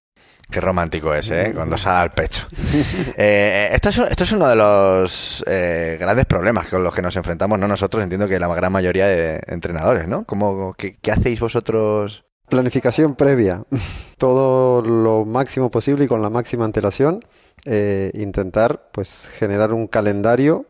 Qué 0.51 0.61
romántico 0.61 1.15
es, 1.15 1.31
¿eh? 1.31 1.53
Cuando 1.55 1.79
sale 1.79 1.99
al 1.99 2.11
pecho. 2.11 2.47
Eh, 3.17 3.71
esto, 3.73 3.89
es, 3.89 4.33
uno 4.33 4.49
de 4.49 4.57
los 4.57 5.45
eh, 5.47 5.97
grandes 5.99 6.27
problemas 6.27 6.69
con 6.69 6.83
los 6.83 6.95
que 6.95 7.03
nos 7.03 7.15
enfrentamos, 7.17 7.59
no 7.59 7.69
nosotros, 7.69 8.03
entiendo 8.03 8.27
que 8.27 8.39
la 8.39 8.49
gran 8.49 8.73
mayoría 8.73 9.07
de 9.07 9.41
entrenadores, 9.47 10.09
¿no? 10.09 10.25
¿Cómo, 10.25 10.75
qué, 10.75 10.97
hacéis 11.11 11.39
vosotros? 11.39 12.25
Planificación 12.49 13.15
previa. 13.15 13.63
Todo 14.19 14.83
lo 14.83 15.25
máximo 15.25 15.71
posible 15.71 16.05
y 16.05 16.09
con 16.09 16.21
la 16.21 16.31
máxima 16.31 16.65
antelación. 16.65 17.21
Eh, 17.65 18.11
intentar, 18.15 18.91
pues, 18.93 19.31
generar 19.39 19.73
un 19.73 19.87
calendario 19.87 20.67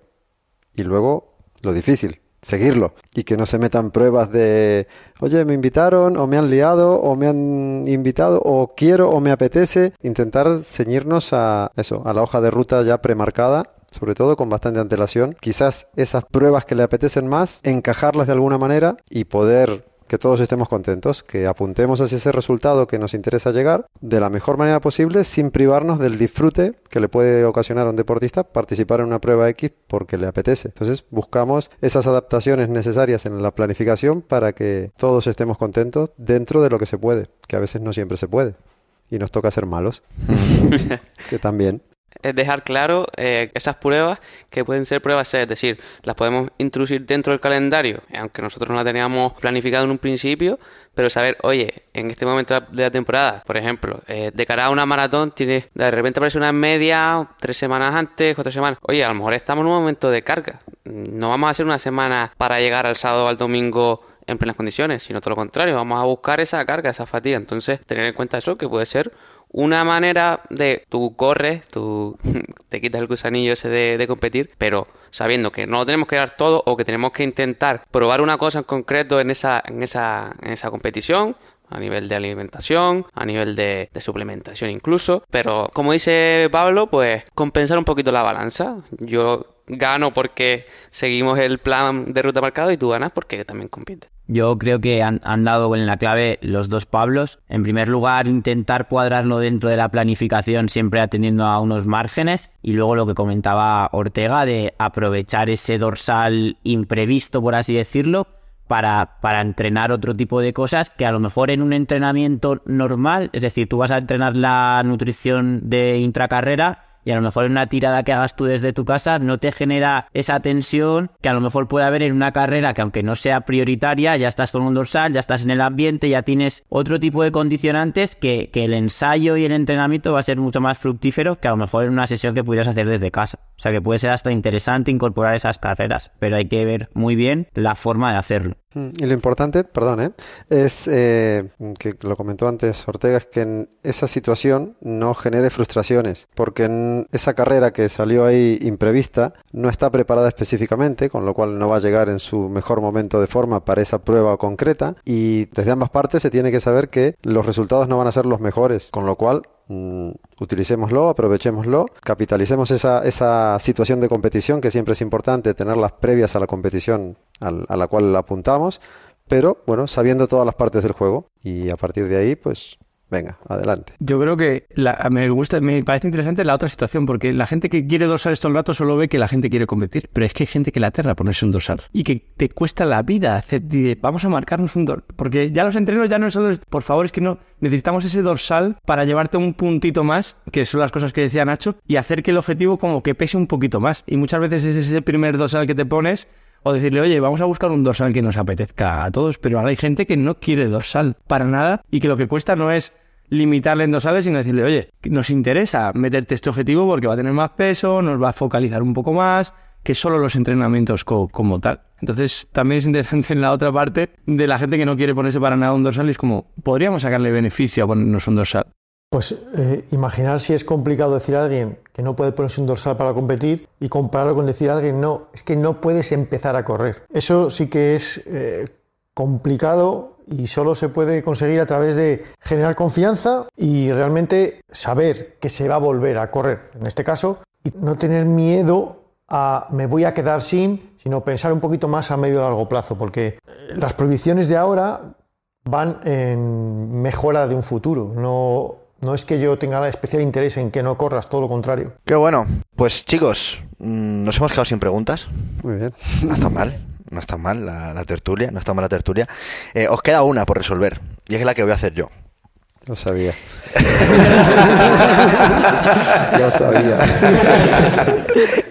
y 0.75 0.85
luego 0.85 1.39
lo 1.63 1.73
difícil, 1.73 2.21
seguirlo 2.47 2.95
y 3.13 3.25
que 3.25 3.37
no 3.37 3.45
se 3.45 3.59
metan 3.59 3.91
pruebas 3.91 4.31
de, 4.31 4.87
oye, 5.21 5.45
me 5.45 5.53
invitaron 5.53 6.17
o 6.17 6.29
me 6.29 6.39
han 6.39 6.49
liado 6.49 7.01
o 7.01 7.17
me 7.17 7.27
han 7.27 7.83
invitado 7.87 8.41
o 8.45 8.69
quiero 8.77 9.11
o 9.11 9.21
me 9.21 9.33
apetece. 9.33 9.93
Intentar 10.03 10.47
ceñirnos 10.63 11.33
a 11.33 11.73
eso, 11.77 12.03
a 12.07 12.15
la 12.15 12.23
hoja 12.23 12.41
de 12.41 12.51
ruta 12.51 12.83
ya 12.83 13.03
premarcada 13.03 13.65
sobre 13.91 14.15
todo 14.15 14.37
con 14.37 14.51
bastante 14.51 14.81
antelación. 14.81 15.35
Quizás 15.41 15.87
esas 15.97 16.25
pruebas 16.25 16.65
que 16.65 16.75
le 16.75 16.83
apetecen 16.83 17.29
más, 17.29 17.61
encajarlas 17.63 18.27
de 18.27 18.35
alguna 18.35 18.59
manera 18.59 18.97
y 19.09 19.25
poder 19.25 19.85
que 20.07 20.19
todos 20.19 20.41
estemos 20.41 20.69
contentos, 20.69 21.23
que 21.23 21.47
apuntemos 21.47 22.01
hacia 22.01 22.17
ese 22.17 22.33
resultado 22.33 22.87
que 22.87 22.99
nos 22.99 23.15
interesa 23.15 23.51
llegar 23.51 23.87
de 24.01 24.21
la 24.21 24.31
mejor 24.31 24.57
manera 24.57 24.81
posible 24.81 25.25
sin 25.25 25.51
privarnos 25.51 25.99
del 25.99 26.19
disfrute 26.19 26.75
que 26.91 27.01
le 27.01 27.09
puede 27.09 27.45
ocasionar 27.45 27.87
a 27.87 27.91
un 27.91 27.97
deportista 27.97 28.45
participar 28.45 29.01
en 29.01 29.07
una 29.07 29.21
prueba 29.21 29.49
X 29.51 29.71
porque 29.87 30.19
le 30.19 30.27
apetece. 30.27 30.69
Entonces 30.69 31.05
buscamos 31.11 31.71
esas 31.81 32.07
adaptaciones 32.07 32.69
necesarias 32.69 33.27
en 33.27 33.43
la 33.43 33.51
planificación 33.51 34.23
para 34.23 34.53
que 34.53 34.93
todos 34.97 35.27
estemos 35.27 35.59
contentos 35.59 36.11
dentro 36.17 36.63
de 36.63 36.71
lo 36.71 36.79
que 36.79 36.87
se 36.87 36.99
puede, 36.99 37.29
que 37.47 37.57
a 37.57 37.61
veces 37.61 37.81
no 37.83 37.93
siempre 37.93 38.17
se 38.17 38.29
puede. 38.29 38.55
Y 39.09 39.19
nos 39.19 39.31
toca 39.31 39.53
ser 39.53 39.67
malos, 39.67 40.03
que 41.31 41.39
también 41.39 41.81
es 42.23 42.35
dejar 42.35 42.65
claro 42.65 43.07
eh, 43.17 43.51
esas 43.55 43.77
pruebas 43.77 44.19
que 44.51 44.65
pueden 44.65 44.85
ser 44.87 45.03
pruebas 45.03 45.33
es 45.35 45.49
decir, 45.49 45.79
las 46.03 46.15
podemos 46.17 46.51
introducir 46.59 47.05
dentro 47.05 47.33
del 47.33 47.41
calendario, 47.41 48.01
aunque 48.17 48.43
nosotros 48.43 48.71
no 48.71 48.77
la 48.77 48.85
teníamos 48.85 49.33
planificado 49.35 49.85
en 49.85 49.91
un 49.91 49.99
principio, 49.99 50.59
pero 50.95 51.11
saber, 51.11 51.37
oye, 51.43 51.75
en 51.93 52.11
este 52.11 52.25
momento 52.25 52.59
de 52.59 52.83
la 52.83 52.91
temporada, 52.91 53.43
por 53.47 53.57
ejemplo, 53.57 54.01
eh, 54.09 54.31
de 54.33 54.47
cara 54.47 54.67
a 54.67 54.71
una 54.71 54.87
maratón, 54.87 55.33
tiene, 55.33 55.69
de 55.75 55.91
repente 55.91 56.21
aparece 56.21 56.39
una 56.39 56.53
media, 56.53 57.29
tres 57.39 57.57
semanas 57.57 57.95
antes, 57.95 58.35
cuatro 58.35 58.53
semanas, 58.53 58.79
oye, 58.83 59.05
a 59.05 59.09
lo 59.09 59.15
mejor 59.15 59.35
estamos 59.35 59.63
en 59.63 59.69
un 59.69 59.79
momento 59.79 60.11
de 60.11 60.23
carga, 60.23 60.61
no 60.85 61.29
vamos 61.29 61.49
a 61.49 61.51
hacer 61.51 61.67
una 61.67 61.79
semana 61.79 62.33
para 62.37 62.61
llegar 62.61 62.87
al 62.87 62.97
sábado 62.97 63.27
o 63.27 63.29
al 63.29 63.37
domingo 63.37 64.07
en 64.27 64.39
plenas 64.39 64.57
condiciones, 64.57 65.03
sino 65.03 65.21
todo 65.21 65.31
lo 65.31 65.37
contrario, 65.37 65.75
vamos 65.75 66.01
a 66.01 66.05
buscar 66.05 66.41
esa 66.41 66.65
carga, 66.65 66.91
esa 66.91 67.07
fatiga. 67.07 67.37
Entonces, 67.37 67.81
tener 67.87 68.05
en 68.05 68.13
cuenta 68.13 68.39
eso, 68.39 68.57
que 68.57 68.69
puede 68.69 68.87
ser 68.87 69.13
una 69.57 69.85
manera 69.85 70.43
de 70.51 70.85
tú 70.91 71.17
corres, 71.17 71.67
tú 71.69 72.19
te 72.69 72.83
quitas 72.83 73.01
el 73.01 73.07
gusanillo 73.07 73.55
ese 73.55 73.71
de, 73.71 74.07
competir, 74.07 74.51
pero 74.59 74.85
sabiendo 75.11 75.51
que 75.51 75.67
no 75.67 75.79
lo 75.79 75.87
tenemos 75.87 76.07
que 76.07 76.17
dar 76.17 76.37
todo 76.37 76.63
o 76.67 76.77
que 76.77 76.85
tenemos 76.85 77.13
que 77.13 77.25
intentar 77.25 77.83
probar 77.91 78.21
una 78.21 78.37
cosa 78.37 78.59
en 78.59 78.65
concreto 78.65 79.19
en 79.19 79.31
esa, 79.31 79.63
en 79.65 79.83
esa, 79.83 80.37
en 80.43 80.53
esa 80.53 80.71
competición, 80.71 81.37
a 81.71 81.81
nivel 81.81 82.07
de 82.07 82.17
alimentación, 82.17 83.07
a 83.15 83.25
nivel 83.25 83.57
de, 83.57 83.89
de, 83.93 84.01
suplementación 84.03 84.69
incluso. 84.69 85.25
Pero 85.31 85.71
como 85.73 85.93
dice 85.93 86.49
Pablo, 86.53 86.89
pues 86.89 87.25
compensar 87.35 87.79
un 87.79 87.85
poquito 87.85 88.13
la 88.13 88.23
balanza. 88.23 88.77
Yo 88.99 89.47
gano 89.67 90.13
porque 90.13 90.67
seguimos 90.91 91.39
el 91.39 91.59
plan 91.59 92.13
de 92.13 92.23
ruta 92.23 92.43
marcado 92.43 92.71
y 92.73 92.77
tú 92.77 92.91
ganas 92.91 93.11
porque 93.11 93.43
también 93.47 93.69
compites. 93.69 94.11
Yo 94.29 94.59
creo 94.59 94.81
que 94.81 95.03
han, 95.03 95.45
dado 95.45 95.75
en 95.77 95.87
la 95.87 95.99
clave 95.99 96.39
los 96.43 96.69
dos 96.69 96.85
Pablos. 96.87 97.39
En 97.49 97.63
primer 97.63 97.89
lugar, 97.89 98.27
intentar 98.27 98.89
cuadrarlo 98.89 99.39
dentro 99.39 99.71
de 99.71 99.77
la 99.77 99.89
planificación, 99.89 100.69
siempre 100.69 101.01
atendiendo 101.01 101.45
a 101.45 101.61
unos 101.61 101.87
márgenes. 101.87 102.51
Y 102.61 102.73
luego 102.73 102.97
lo 102.97 103.07
que 103.07 103.15
comentaba 103.15 103.89
Ortega 103.93 104.45
de 104.45 104.75
aprovechar 104.79 105.49
ese 105.49 105.79
dorsal 105.79 106.59
imprevisto, 106.65 107.41
por 107.41 107.55
así 107.55 107.75
decirlo, 107.75 108.27
para, 108.67 109.19
para 109.21 109.41
entrenar 109.41 109.93
otro 109.93 110.13
tipo 110.15 110.41
de 110.41 110.53
cosas 110.53 110.91
que 110.91 111.07
a 111.07 111.13
lo 111.13 111.21
mejor 111.21 111.51
en 111.51 111.63
un 111.63 111.73
entrenamiento 111.73 112.63
normal, 112.67 113.31
es 113.33 113.43
decir, 113.43 113.69
tú 113.69 113.79
vas 113.79 113.93
a 113.93 113.99
entrenar 113.99 114.35
la 114.35 114.83
nutrición 114.85 115.71
de 115.71 115.99
intracarrera 115.99 116.83
y 117.07 117.13
a 117.13 117.17
lo 117.17 117.23
mejor 117.23 117.45
en 117.45 117.53
una 117.53 117.69
tirada 117.69 118.03
que 118.03 118.13
hagas 118.13 118.35
tú 118.35 118.47
desde 118.47 118.73
tu 118.73 118.85
casa 118.85 119.21
no 119.21 119.39
te 119.39 119.53
genera 119.53 120.09
esa 120.13 120.41
tensión 120.41 121.13
que 121.23 121.29
a 121.29 121.35
lo 121.35 121.41
mejor 121.41 121.69
puede 121.69 121.87
haber 121.87 122.03
en 122.03 122.13
una 122.13 122.33
carrera 122.33 122.75
que 122.75 122.83
aunque 122.83 123.05
no 123.05 123.15
sea 123.15 123.43
prioritaria, 123.43 124.17
ya 124.17 124.27
estás 124.27 124.51
con 124.51 124.63
un 124.63 124.75
dorsal, 124.75 125.13
ya 125.13 125.21
estás 125.21 125.45
en 125.45 125.53
el 125.53 125.61
ambiente, 125.61 126.09
ya 126.09 126.23
tienes 126.23 126.65
otro 126.69 126.99
tipo 126.99 127.23
de 127.23 127.31
condicionantes 127.31 128.17
que, 128.17 128.51
que 128.53 128.65
el 128.65 128.75
ensayo 128.75 129.37
y 129.37 129.45
el 129.45 129.53
entrenamiento 129.53 130.13
va 130.13 130.19
a 130.19 130.25
ser 130.25 130.39
mucho 130.39 130.61
más 130.61 130.79
fructífero 130.79 131.39
que 131.39 131.47
a 131.47 131.53
lo 131.53 131.59
mejor 131.59 131.85
en 131.85 131.93
una 131.93 132.09
sesión 132.09 132.35
que 132.35 132.43
pudieras 132.43 132.67
hacer 132.67 132.89
desde 132.89 133.13
casa. 133.13 133.39
O 133.57 133.61
sea 133.61 133.73
que 133.73 133.81
puede 133.81 133.99
ser 133.99 134.11
hasta 134.11 134.31
interesante 134.31 134.91
incorporar 134.91 135.35
esas 135.35 135.59
carreras, 135.59 136.11
pero 136.19 136.37
hay 136.37 136.47
que 136.47 136.65
ver 136.65 136.91
muy 136.93 137.17
bien 137.17 137.49
la 137.55 137.75
forma 137.75 138.13
de 138.13 138.19
hacerlo. 138.19 138.57
Mm, 138.75 138.89
Y 139.01 139.07
lo 139.07 139.15
importante, 139.15 139.65
perdón, 139.65 140.03
¿eh? 140.03 140.11
es 140.51 140.87
eh, 140.89 141.49
que 141.79 141.95
lo 142.03 142.17
comentó 142.17 142.47
antes 142.49 142.87
Ortega, 142.87 143.17
es 143.17 143.27
que 143.27 143.41
en 143.41 143.71
esa 143.83 144.07
situación 144.07 144.77
no 144.83 145.15
genere 145.15 145.49
frustraciones, 145.49 146.29
porque 146.35 146.65
en 146.65 147.07
esa 147.13 147.33
carrera 147.33 147.73
que 147.73 147.89
salió 147.89 148.27
ahí 148.27 148.59
imprevista 148.61 149.33
no 149.53 149.71
está 149.71 149.91
preparada 149.91 150.29
específicamente, 150.29 151.09
con 151.09 151.25
lo 151.25 151.33
cual 151.33 151.59
no 151.59 151.69
va 151.69 151.77
a 151.77 151.81
llegar 151.81 152.11
en 152.11 152.19
su 152.19 152.51
mejor 152.51 152.83
momento 152.83 153.21
de 153.21 153.27
forma 153.27 153.65
para 153.65 153.81
esa 153.81 154.05
prueba 154.05 154.37
concreta, 154.37 154.97
y 155.07 155.47
desde 155.47 155.71
ambas 155.71 155.89
partes 155.89 156.21
se 156.21 156.31
tiene 156.31 156.51
que 156.51 156.61
saber 156.61 156.91
que 156.91 157.15
los 157.23 157.47
resultados 157.47 157.89
no 157.89 157.97
van 157.97 158.09
a 158.09 158.13
ser 158.13 158.27
los 158.27 158.41
mejores, 158.41 158.91
con 158.91 159.07
lo 159.07 159.17
cual 159.17 159.43
mm, 159.69 160.11
utilicémoslo, 160.41 161.09
aprovechémoslo, 161.09 161.87
capitalicemos 162.03 162.71
esa, 162.71 163.01
esa 163.05 163.59
situación 163.59 164.01
de 164.01 164.09
competición 164.09 164.61
que 164.61 164.71
siempre 164.71 164.93
es 164.93 165.01
importante 165.01 165.55
tenerlas 165.55 165.93
previas 165.93 166.37
a 166.37 166.41
la 166.41 166.47
competición 166.47 167.17
al- 167.41 167.67
a 167.69 167.77
la 167.77 167.87
cual 167.87 168.15
apuntamos, 168.17 168.81
pero 169.29 169.59
bueno, 169.67 169.87
sabiendo 169.87 170.27
todas 170.29 170.47
las 170.47 170.55
partes 170.55 170.83
del 170.83 170.93
juego 170.93 171.27
y 171.43 171.71
a 171.71 171.77
partir 171.77 172.09
de 172.09 172.17
ahí, 172.17 172.37
pues 172.37 172.79
venga, 173.11 173.39
adelante. 173.49 173.95
Yo 173.99 174.21
creo 174.21 174.37
que 174.37 174.67
la- 174.75 175.09
me 175.11 175.29
gusta, 175.31 175.61
me 175.61 175.83
parece 175.85 176.07
interesante 176.09 176.45
la 176.45 176.55
otra 176.55 176.69
situación, 176.69 177.07
porque 177.07 177.33
la 177.33 177.47
gente 177.47 177.69
que 177.69 177.87
quiere 177.87 178.07
dorsales 178.07 178.41
todo 178.41 178.51
el 178.51 178.57
rato 178.57 178.75
solo 178.75 178.97
ve 178.97 179.09
que 179.09 179.19
la 179.19 179.29
gente 179.29 179.49
quiere 179.51 179.67
competir, 179.67 180.09
pero 180.13 180.27
es 180.27 180.33
que 180.33 180.43
hay 180.43 180.47
gente 180.49 180.73
que 180.73 180.81
la 180.81 180.89
aterra 180.89 181.15
ponerse 181.15 181.45
un 181.45 181.53
dorsal 181.53 181.81
y 181.93 182.03
que 182.05 182.23
te 182.37 182.49
cuesta 182.49 182.85
la 182.85 183.03
vida 183.03 183.37
hacer, 183.37 183.63
vamos 184.01 184.25
a 184.25 184.29
marcarnos 184.29 184.77
un 184.77 184.85
dorsal, 184.85 185.05
porque 185.17 185.51
ya 185.53 185.65
los 185.65 185.77
entrenos 185.77 186.09
ya 186.09 186.19
no 186.19 186.31
son, 186.31 186.61
por 186.69 186.83
favor, 186.83 187.07
es 187.07 187.13
que 187.13 187.21
no, 187.21 187.39
necesitamos 187.61 188.05
ese 188.05 188.23
dorsal 188.23 188.77
para 188.85 189.05
llevarte 189.05 189.37
un 189.37 189.55
puntito 189.55 190.05
más, 190.05 190.37
que 190.51 190.65
son 190.65 190.81
las 190.81 190.93
cosas 190.93 191.13
que 191.13 191.21
decía 191.23 191.45
Nacho, 191.45 191.77
y 191.87 191.97
hacer 191.97 192.23
que 192.23 192.33
el 192.33 192.39
objetivo 192.39 192.79
como 192.79 193.03
que 193.03 193.15
pese 193.15 193.37
un 193.37 193.47
poquito 193.47 193.81
más. 193.81 194.03
Y 194.07 194.17
muchas 194.17 194.41
veces 194.41 194.65
es 194.65 194.77
ese 194.77 195.03
primer 195.03 195.39
dorsal 195.39 195.67
que 195.67 195.75
te 195.75 195.87
pones 195.87 196.29
o 196.69 196.73
decirle, 196.73 197.01
oye, 197.01 197.21
vamos 197.21 197.41
a 197.41 197.45
buscar 197.45 197.71
un 197.71 197.85
dorsal 197.85 198.13
que 198.13 198.23
nos 198.23 198.37
apetezca 198.37 199.05
a 199.05 199.11
todos, 199.13 199.39
pero 199.39 199.59
ahora 199.59 199.71
hay 199.71 199.77
gente 199.77 200.05
que 200.05 200.17
no 200.17 200.41
quiere 200.41 200.67
dorsal 200.67 201.17
para 201.29 201.45
nada 201.45 201.83
y 201.93 202.01
que 202.01 202.09
lo 202.09 202.17
que 202.17 202.27
cuesta 202.27 202.57
no 202.57 202.73
es 202.73 202.93
limitarle 203.29 203.85
en 203.85 203.93
dorsales, 203.93 204.25
sino 204.25 204.39
decirle, 204.39 204.65
oye, 204.65 204.91
nos 205.05 205.31
interesa 205.31 205.93
meterte 205.95 206.35
este 206.35 206.51
objetivo 206.51 206.89
porque 206.89 207.07
va 207.07 207.15
a 207.15 207.17
tener 207.17 207.33
más 207.33 207.51
peso, 207.51 208.03
nos 208.03 208.21
va 208.21 208.31
a 208.31 208.33
focalizar 208.33 208.83
un 208.83 208.95
poco 208.95 209.13
más 209.13 209.55
que 209.85 209.95
solo 209.95 210.19
los 210.19 210.35
entrenamientos 210.35 211.05
co- 211.05 211.29
como 211.29 211.61
tal. 211.61 211.83
Entonces, 212.01 212.49
también 212.53 212.79
es 212.81 212.87
interesante 212.87 213.33
en 213.33 213.41
la 213.41 213.53
otra 213.53 213.71
parte 213.71 214.11
de 214.27 214.47
la 214.49 214.59
gente 214.59 214.77
que 214.77 214.87
no 214.87 214.97
quiere 214.97 215.15
ponerse 215.15 215.39
para 215.41 215.55
nada 215.57 215.73
un 215.73 215.85
dorsal, 215.85 216.09
y 216.09 216.11
es 216.11 216.19
como, 216.19 216.53
podríamos 216.65 217.03
sacarle 217.03 217.31
beneficio 217.31 217.85
a 217.85 217.87
ponernos 217.87 218.27
un 218.27 218.35
dorsal. 218.35 218.67
Pues 219.09 219.37
eh, 219.57 219.85
imaginar 219.93 220.41
si 220.41 220.53
es 220.53 220.65
complicado 220.65 221.15
decir 221.15 221.37
a 221.37 221.45
alguien 221.45 221.79
que 221.93 222.03
no 222.03 222.17
puede 222.17 222.33
ponerse 222.33 222.61
un 222.61 222.67
dorsal 222.67 222.97
para 222.97 223.15
competir 223.15 223.69
y 223.81 223.89
compararlo 223.89 224.35
con 224.35 224.47
decir 224.47 224.69
a 224.69 224.75
alguien 224.75 225.01
no, 225.01 225.29
es 225.33 225.43
que 225.43 225.57
no 225.57 225.81
puedes 225.81 226.13
empezar 226.13 226.57
a 226.57 226.65
correr. 226.65 227.03
Eso 227.13 227.49
sí 227.51 227.69
que 227.69 227.95
es 227.95 228.23
eh, 228.27 228.69
complicado 229.15 230.17
y 230.29 230.49
solo 230.49 230.75
se 230.75 230.89
puede 230.89 231.23
conseguir 231.23 231.61
a 231.61 231.67
través 231.67 231.95
de 231.95 232.25
generar 232.41 232.75
confianza 232.75 233.47
y 233.57 233.93
realmente 233.93 234.61
saber 234.71 235.37
que 235.41 235.49
se 235.49 235.69
va 235.69 235.77
a 235.77 235.79
volver 235.79 236.19
a 236.19 236.31
correr, 236.31 236.71
en 236.79 236.87
este 236.87 237.05
caso, 237.05 237.39
y 237.63 237.71
no 237.77 237.97
tener 237.97 238.27
miedo 238.27 239.05
a 239.29 239.69
me 239.71 239.87
voy 239.87 240.05
a 240.05 240.15
quedar 240.15 240.41
sin, 240.41 240.95
sino 240.97 241.25
pensar 241.25 241.53
un 241.53 241.61
poquito 241.61 241.89
más 241.89 242.11
a 242.11 242.17
medio 242.17 242.39
y 242.39 242.43
largo 242.43 242.69
plazo, 242.69 242.97
porque 242.99 243.27
eh, 243.27 243.39
las 243.77 243.95
prohibiciones 243.95 244.49
de 244.49 244.57
ahora 244.57 245.15
van 245.65 246.01
en 246.05 247.01
mejora 247.03 247.47
de 247.47 247.55
un 247.55 247.63
futuro. 247.63 248.13
No, 248.15 248.86
no 249.07 249.15
es 249.15 249.25
que 249.25 249.41
yo 249.41 249.57
tenga 249.57 249.87
especial 249.89 250.21
interés 250.21 250.57
en 250.57 250.71
que 250.71 250.83
no 250.83 250.99
corras, 250.99 251.29
todo 251.29 251.41
lo 251.41 251.49
contrario. 251.49 251.95
Qué 252.05 252.17
bueno. 252.17 252.47
Pues 252.75 253.05
chicos, 253.05 253.63
mm, 253.79 254.25
nos 254.25 254.37
hemos 254.39 254.51
quedado 254.51 254.65
sin 254.65 254.81
preguntas. 254.81 255.29
Muy 255.63 255.77
bien. 255.77 255.95
No 256.25 256.35
está 256.35 256.51
mal, 256.51 256.85
no 257.09 257.21
está 257.21 257.37
mal 257.37 257.65
la, 257.65 257.95
la 257.95 258.05
tertulia, 258.05 258.51
no 258.51 258.59
está 258.59 258.75
mal 258.75 258.83
la 258.83 258.89
tertulia. 258.89 259.27
Eh, 259.75 259.89
os 259.89 260.03
queda 260.03 260.23
una 260.25 260.45
por 260.45 260.59
resolver, 260.59 261.01
y 261.29 261.37
es 261.37 261.45
la 261.45 261.55
que 261.55 261.63
voy 261.63 261.73
a 261.73 261.77
hacer 261.77 261.95
yo. 261.95 262.09
Lo 262.87 262.95
sabía. 262.95 263.33
Lo 266.39 266.51
sabía. 266.53 266.99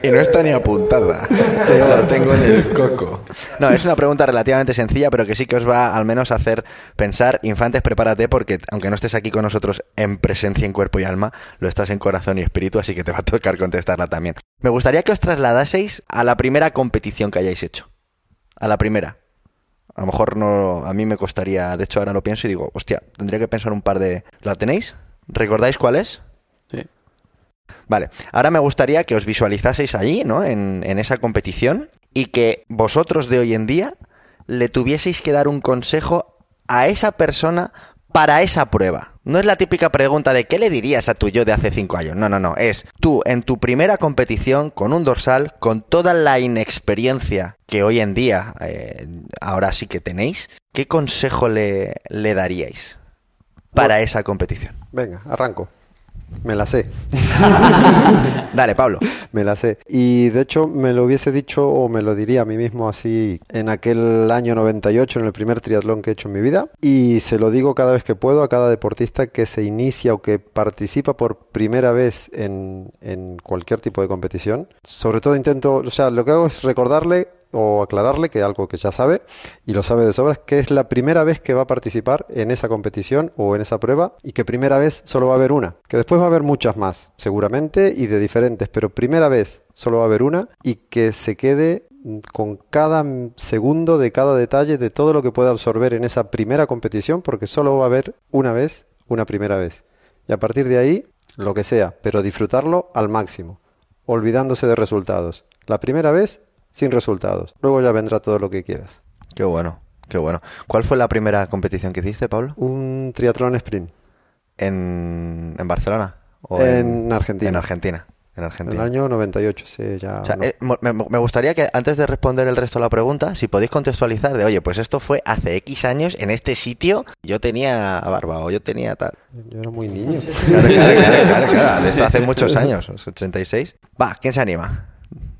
y 0.01 0.07
no 0.07 0.21
está 0.21 0.41
ni 0.41 0.51
apuntada. 0.51 1.27
Tengo, 1.67 1.87
la 1.89 2.07
tengo 2.07 2.33
en 2.33 2.43
el 2.43 2.69
coco. 2.69 3.25
No, 3.59 3.69
es 3.71 3.83
una 3.83 3.97
pregunta 3.97 4.25
relativamente 4.25 4.73
sencilla, 4.73 5.09
pero 5.09 5.25
que 5.25 5.35
sí 5.35 5.45
que 5.45 5.57
os 5.57 5.67
va 5.67 5.97
al 5.97 6.05
menos 6.05 6.31
a 6.31 6.35
hacer 6.35 6.63
pensar. 6.95 7.41
Infantes, 7.43 7.81
prepárate, 7.81 8.29
porque 8.29 8.59
aunque 8.71 8.89
no 8.89 8.95
estés 8.95 9.15
aquí 9.15 9.31
con 9.31 9.43
nosotros 9.43 9.83
en 9.97 10.15
presencia, 10.15 10.65
en 10.65 10.71
cuerpo 10.71 10.97
y 10.99 11.03
alma, 11.03 11.33
lo 11.59 11.67
estás 11.67 11.89
en 11.89 11.99
corazón 11.99 12.37
y 12.37 12.41
espíritu, 12.41 12.79
así 12.79 12.95
que 12.95 13.03
te 13.03 13.11
va 13.11 13.17
a 13.17 13.23
tocar 13.23 13.57
contestarla 13.57 14.07
también. 14.07 14.35
Me 14.61 14.69
gustaría 14.69 15.03
que 15.03 15.11
os 15.11 15.19
trasladaseis 15.19 16.03
a 16.07 16.23
la 16.23 16.37
primera 16.37 16.71
competición 16.71 17.31
que 17.31 17.39
hayáis 17.39 17.63
hecho. 17.63 17.89
A 18.55 18.69
la 18.69 18.77
primera. 18.77 19.24
A 19.95 20.01
lo 20.01 20.07
mejor 20.07 20.35
no, 20.35 20.85
a 20.85 20.93
mí 20.93 21.05
me 21.05 21.17
costaría, 21.17 21.75
de 21.77 21.85
hecho 21.85 21.99
ahora 21.99 22.13
lo 22.13 22.21
pienso 22.21 22.47
y 22.47 22.49
digo, 22.49 22.69
hostia, 22.73 23.01
tendría 23.17 23.39
que 23.39 23.47
pensar 23.47 23.71
un 23.71 23.81
par 23.81 23.97
de... 23.99 24.23
¿La 24.41 24.55
tenéis? 24.55 24.93
¿Recordáis 25.27 25.77
cuál 25.77 25.95
es? 25.95 26.21
Sí. 26.69 26.83
Vale, 27.87 28.09
ahora 28.31 28.51
me 28.51 28.59
gustaría 28.59 29.05
que 29.05 29.15
os 29.15 29.25
visualizaseis 29.25 29.95
allí, 29.95 30.23
¿no? 30.25 30.43
En, 30.43 30.83
en 30.85 30.99
esa 30.99 31.17
competición 31.17 31.89
y 32.13 32.27
que 32.27 32.65
vosotros 32.67 33.29
de 33.29 33.39
hoy 33.39 33.53
en 33.53 33.67
día 33.67 33.93
le 34.47 34.69
tuvieseis 34.69 35.21
que 35.21 35.31
dar 35.31 35.47
un 35.47 35.61
consejo 35.61 36.37
a 36.67 36.87
esa 36.87 37.13
persona 37.13 37.71
para 38.11 38.41
esa 38.41 38.69
prueba. 38.69 39.14
No 39.25 39.39
es 39.39 39.45
la 39.45 39.55
típica 39.55 39.91
pregunta 39.91 40.33
de 40.33 40.45
¿qué 40.45 40.59
le 40.59 40.69
dirías 40.69 41.09
a 41.09 41.15
tu 41.15 41.29
yo 41.29 41.45
de 41.45 41.51
hace 41.51 41.71
cinco 41.71 41.97
años? 41.97 42.15
No, 42.15 42.29
no, 42.29 42.39
no. 42.39 42.55
Es 42.57 42.85
tú 43.01 43.23
en 43.25 43.41
tu 43.41 43.57
primera 43.57 43.97
competición 43.97 44.69
con 44.69 44.93
un 44.93 45.03
dorsal, 45.03 45.55
con 45.59 45.81
toda 45.81 46.13
la 46.13 46.37
inexperiencia 46.37 47.57
que 47.65 47.81
hoy 47.81 48.01
en 48.01 48.13
día 48.13 48.53
eh, 48.61 49.07
ahora 49.41 49.73
sí 49.73 49.87
que 49.87 49.99
tenéis, 49.99 50.49
¿qué 50.73 50.87
consejo 50.87 51.49
le, 51.49 51.95
le 52.07 52.35
daríais 52.35 52.99
para 53.73 53.99
esa 53.99 54.21
competición? 54.21 54.75
Venga, 54.91 55.23
arranco. 55.27 55.69
Me 56.43 56.53
la 56.53 56.67
sé. 56.67 56.85
Dale, 58.53 58.75
Pablo. 58.75 58.99
Me 59.31 59.43
la 59.43 59.55
sé. 59.55 59.79
Y 59.87 60.29
de 60.29 60.41
hecho 60.41 60.67
me 60.67 60.93
lo 60.93 61.03
hubiese 61.03 61.31
dicho 61.31 61.67
o 61.67 61.89
me 61.89 62.03
lo 62.03 62.13
diría 62.13 62.41
a 62.41 62.45
mí 62.45 62.55
mismo 62.55 62.87
así 62.87 63.39
en 63.49 63.67
aquel 63.67 64.29
año 64.29 64.53
98, 64.53 65.19
en 65.19 65.25
el 65.25 65.33
primer 65.33 65.59
triatlón 65.59 66.03
que 66.03 66.11
he 66.11 66.13
hecho 66.13 66.27
en 66.27 66.35
mi 66.35 66.41
vida. 66.41 66.67
Y 66.81 67.19
se 67.21 67.39
lo 67.39 67.49
digo 67.49 67.73
cada 67.73 67.93
vez 67.93 68.03
que 68.03 68.13
puedo 68.13 68.43
a 68.43 68.49
cada 68.49 68.69
deportista 68.69 69.25
que 69.25 69.47
se 69.47 69.63
inicia 69.63 70.13
o 70.13 70.21
que 70.21 70.37
participa 70.37 71.17
por 71.17 71.37
primera 71.37 71.91
vez 71.91 72.29
en, 72.33 72.91
en 73.01 73.37
cualquier 73.37 73.81
tipo 73.81 74.03
de 74.03 74.07
competición. 74.07 74.67
Sobre 74.83 75.21
todo 75.21 75.35
intento, 75.35 75.77
o 75.77 75.89
sea, 75.89 76.11
lo 76.11 76.23
que 76.25 76.31
hago 76.31 76.45
es 76.45 76.61
recordarle 76.61 77.27
o 77.55 77.81
aclararle 77.81 78.29
que 78.29 78.43
algo 78.43 78.67
que 78.67 78.77
ya 78.77 78.91
sabe 78.91 79.21
y 79.65 79.73
lo 79.73 79.81
sabe 79.81 80.05
de 80.05 80.13
sobras, 80.13 80.39
que 80.39 80.59
es 80.59 80.69
la 80.69 80.89
primera 80.89 81.23
vez 81.23 81.39
que 81.39 81.53
va 81.53 81.61
a 81.61 81.67
participar 81.67 82.25
en 82.29 82.51
esa 82.51 82.67
competición 82.67 83.31
o 83.37 83.55
en 83.55 83.61
esa 83.61 83.79
prueba 83.79 84.15
y 84.23 84.33
que 84.33 84.45
primera 84.45 84.77
vez 84.77 85.01
solo 85.05 85.27
va 85.27 85.33
a 85.33 85.37
haber 85.37 85.51
una, 85.51 85.75
que 85.87 85.97
después 85.97 86.19
va 86.19 86.25
a 86.25 86.27
haber 86.27 86.43
muchas 86.43 86.77
más, 86.77 87.13
seguramente 87.17 87.93
y 87.95 88.07
de 88.07 88.19
diferentes, 88.19 88.69
pero 88.69 88.89
primera 88.89 89.29
vez 89.29 89.63
solo 89.73 89.97
va 89.97 90.03
a 90.03 90.07
haber 90.07 90.23
una 90.23 90.47
y 90.63 90.75
que 90.75 91.11
se 91.11 91.35
quede 91.37 91.87
mm, 92.03 92.19
con 92.33 92.57
cada 92.69 93.05
segundo 93.35 93.97
de 93.97 94.11
cada 94.11 94.35
detalle 94.35 94.77
de 94.77 94.89
todo 94.89 95.13
lo 95.13 95.23
que 95.23 95.31
pueda 95.31 95.51
absorber 95.51 95.93
en 95.93 96.03
esa 96.03 96.29
primera 96.31 96.67
competición, 96.67 97.21
porque 97.21 97.47
solo 97.47 97.77
va 97.77 97.83
a 97.83 97.87
haber 97.87 98.15
una 98.31 98.51
vez, 98.51 98.85
una 99.07 99.25
primera 99.25 99.57
vez. 99.57 99.85
Y 100.27 100.33
a 100.33 100.39
partir 100.39 100.67
de 100.67 100.77
ahí, 100.77 101.05
lo 101.37 101.53
que 101.53 101.63
sea, 101.63 101.95
pero 102.01 102.21
disfrutarlo 102.21 102.89
al 102.93 103.09
máximo, 103.09 103.59
olvidándose 104.05 104.67
de 104.67 104.75
resultados. 104.75 105.45
La 105.67 105.79
primera 105.79 106.11
vez 106.11 106.41
sin 106.75 106.91
resultados. 106.91 107.55
Luego 107.61 107.81
ya 107.81 107.93
vendrá 107.93 108.19
todo 108.19 108.37
lo 108.37 108.49
que 108.49 108.63
quieras. 108.65 109.01
Qué 109.33 109.45
bueno, 109.45 109.79
qué 110.09 110.17
bueno. 110.17 110.41
¿Cuál 110.67 110.83
fue 110.83 110.97
la 110.97 111.07
primera 111.07 111.47
competición 111.47 111.93
que 111.93 112.01
hiciste, 112.01 112.27
Pablo? 112.27 112.53
Un 112.57 113.13
triatlón 113.15 113.55
sprint 113.55 113.89
¿En, 114.57 115.55
en 115.57 115.67
Barcelona? 115.67 116.15
¿O 116.41 116.61
en 116.61 117.11
Argentina. 117.13 117.49
En 117.49 117.55
Argentina. 117.55 118.05
En 118.35 118.39
En 118.39 118.43
el 118.43 118.51
Argentina. 118.51 118.83
año 118.83 119.07
98, 119.07 119.65
sí, 119.65 119.83
ya. 119.97 120.19
O 120.21 120.25
sea, 120.25 120.35
no. 120.35 120.43
eh, 120.43 120.57
me, 120.59 120.91
me 120.91 121.17
gustaría 121.17 121.53
que 121.53 121.69
antes 121.71 121.95
de 121.95 122.05
responder 122.05 122.45
el 122.49 122.57
resto 122.57 122.79
de 122.79 122.83
la 122.83 122.89
pregunta, 122.89 123.33
si 123.35 123.47
podéis 123.47 123.71
contextualizar 123.71 124.35
de, 124.37 124.43
oye, 124.43 124.59
pues 124.61 124.77
esto 124.77 124.99
fue 124.99 125.21
hace 125.25 125.55
X 125.55 125.85
años 125.85 126.17
en 126.19 126.29
este 126.29 126.55
sitio, 126.55 127.05
yo 127.23 127.39
tenía 127.39 128.01
barba 128.01 128.39
o 128.39 128.51
yo 128.51 128.61
tenía 128.61 128.97
tal. 128.97 129.13
Yo 129.49 129.61
era 129.61 129.71
muy 129.71 129.87
niño. 129.87 130.19
Claro, 130.47 130.67
claro, 130.67 130.93
claro, 130.99 131.27
claro, 131.27 131.47
claro. 131.53 131.83
De 131.83 131.89
esto 131.89 132.03
hace 132.03 132.19
muchos 132.19 132.55
años, 132.57 132.89
86. 132.89 133.75
Va, 134.01 134.15
¿quién 134.19 134.33
se 134.33 134.41
anima? 134.41 134.89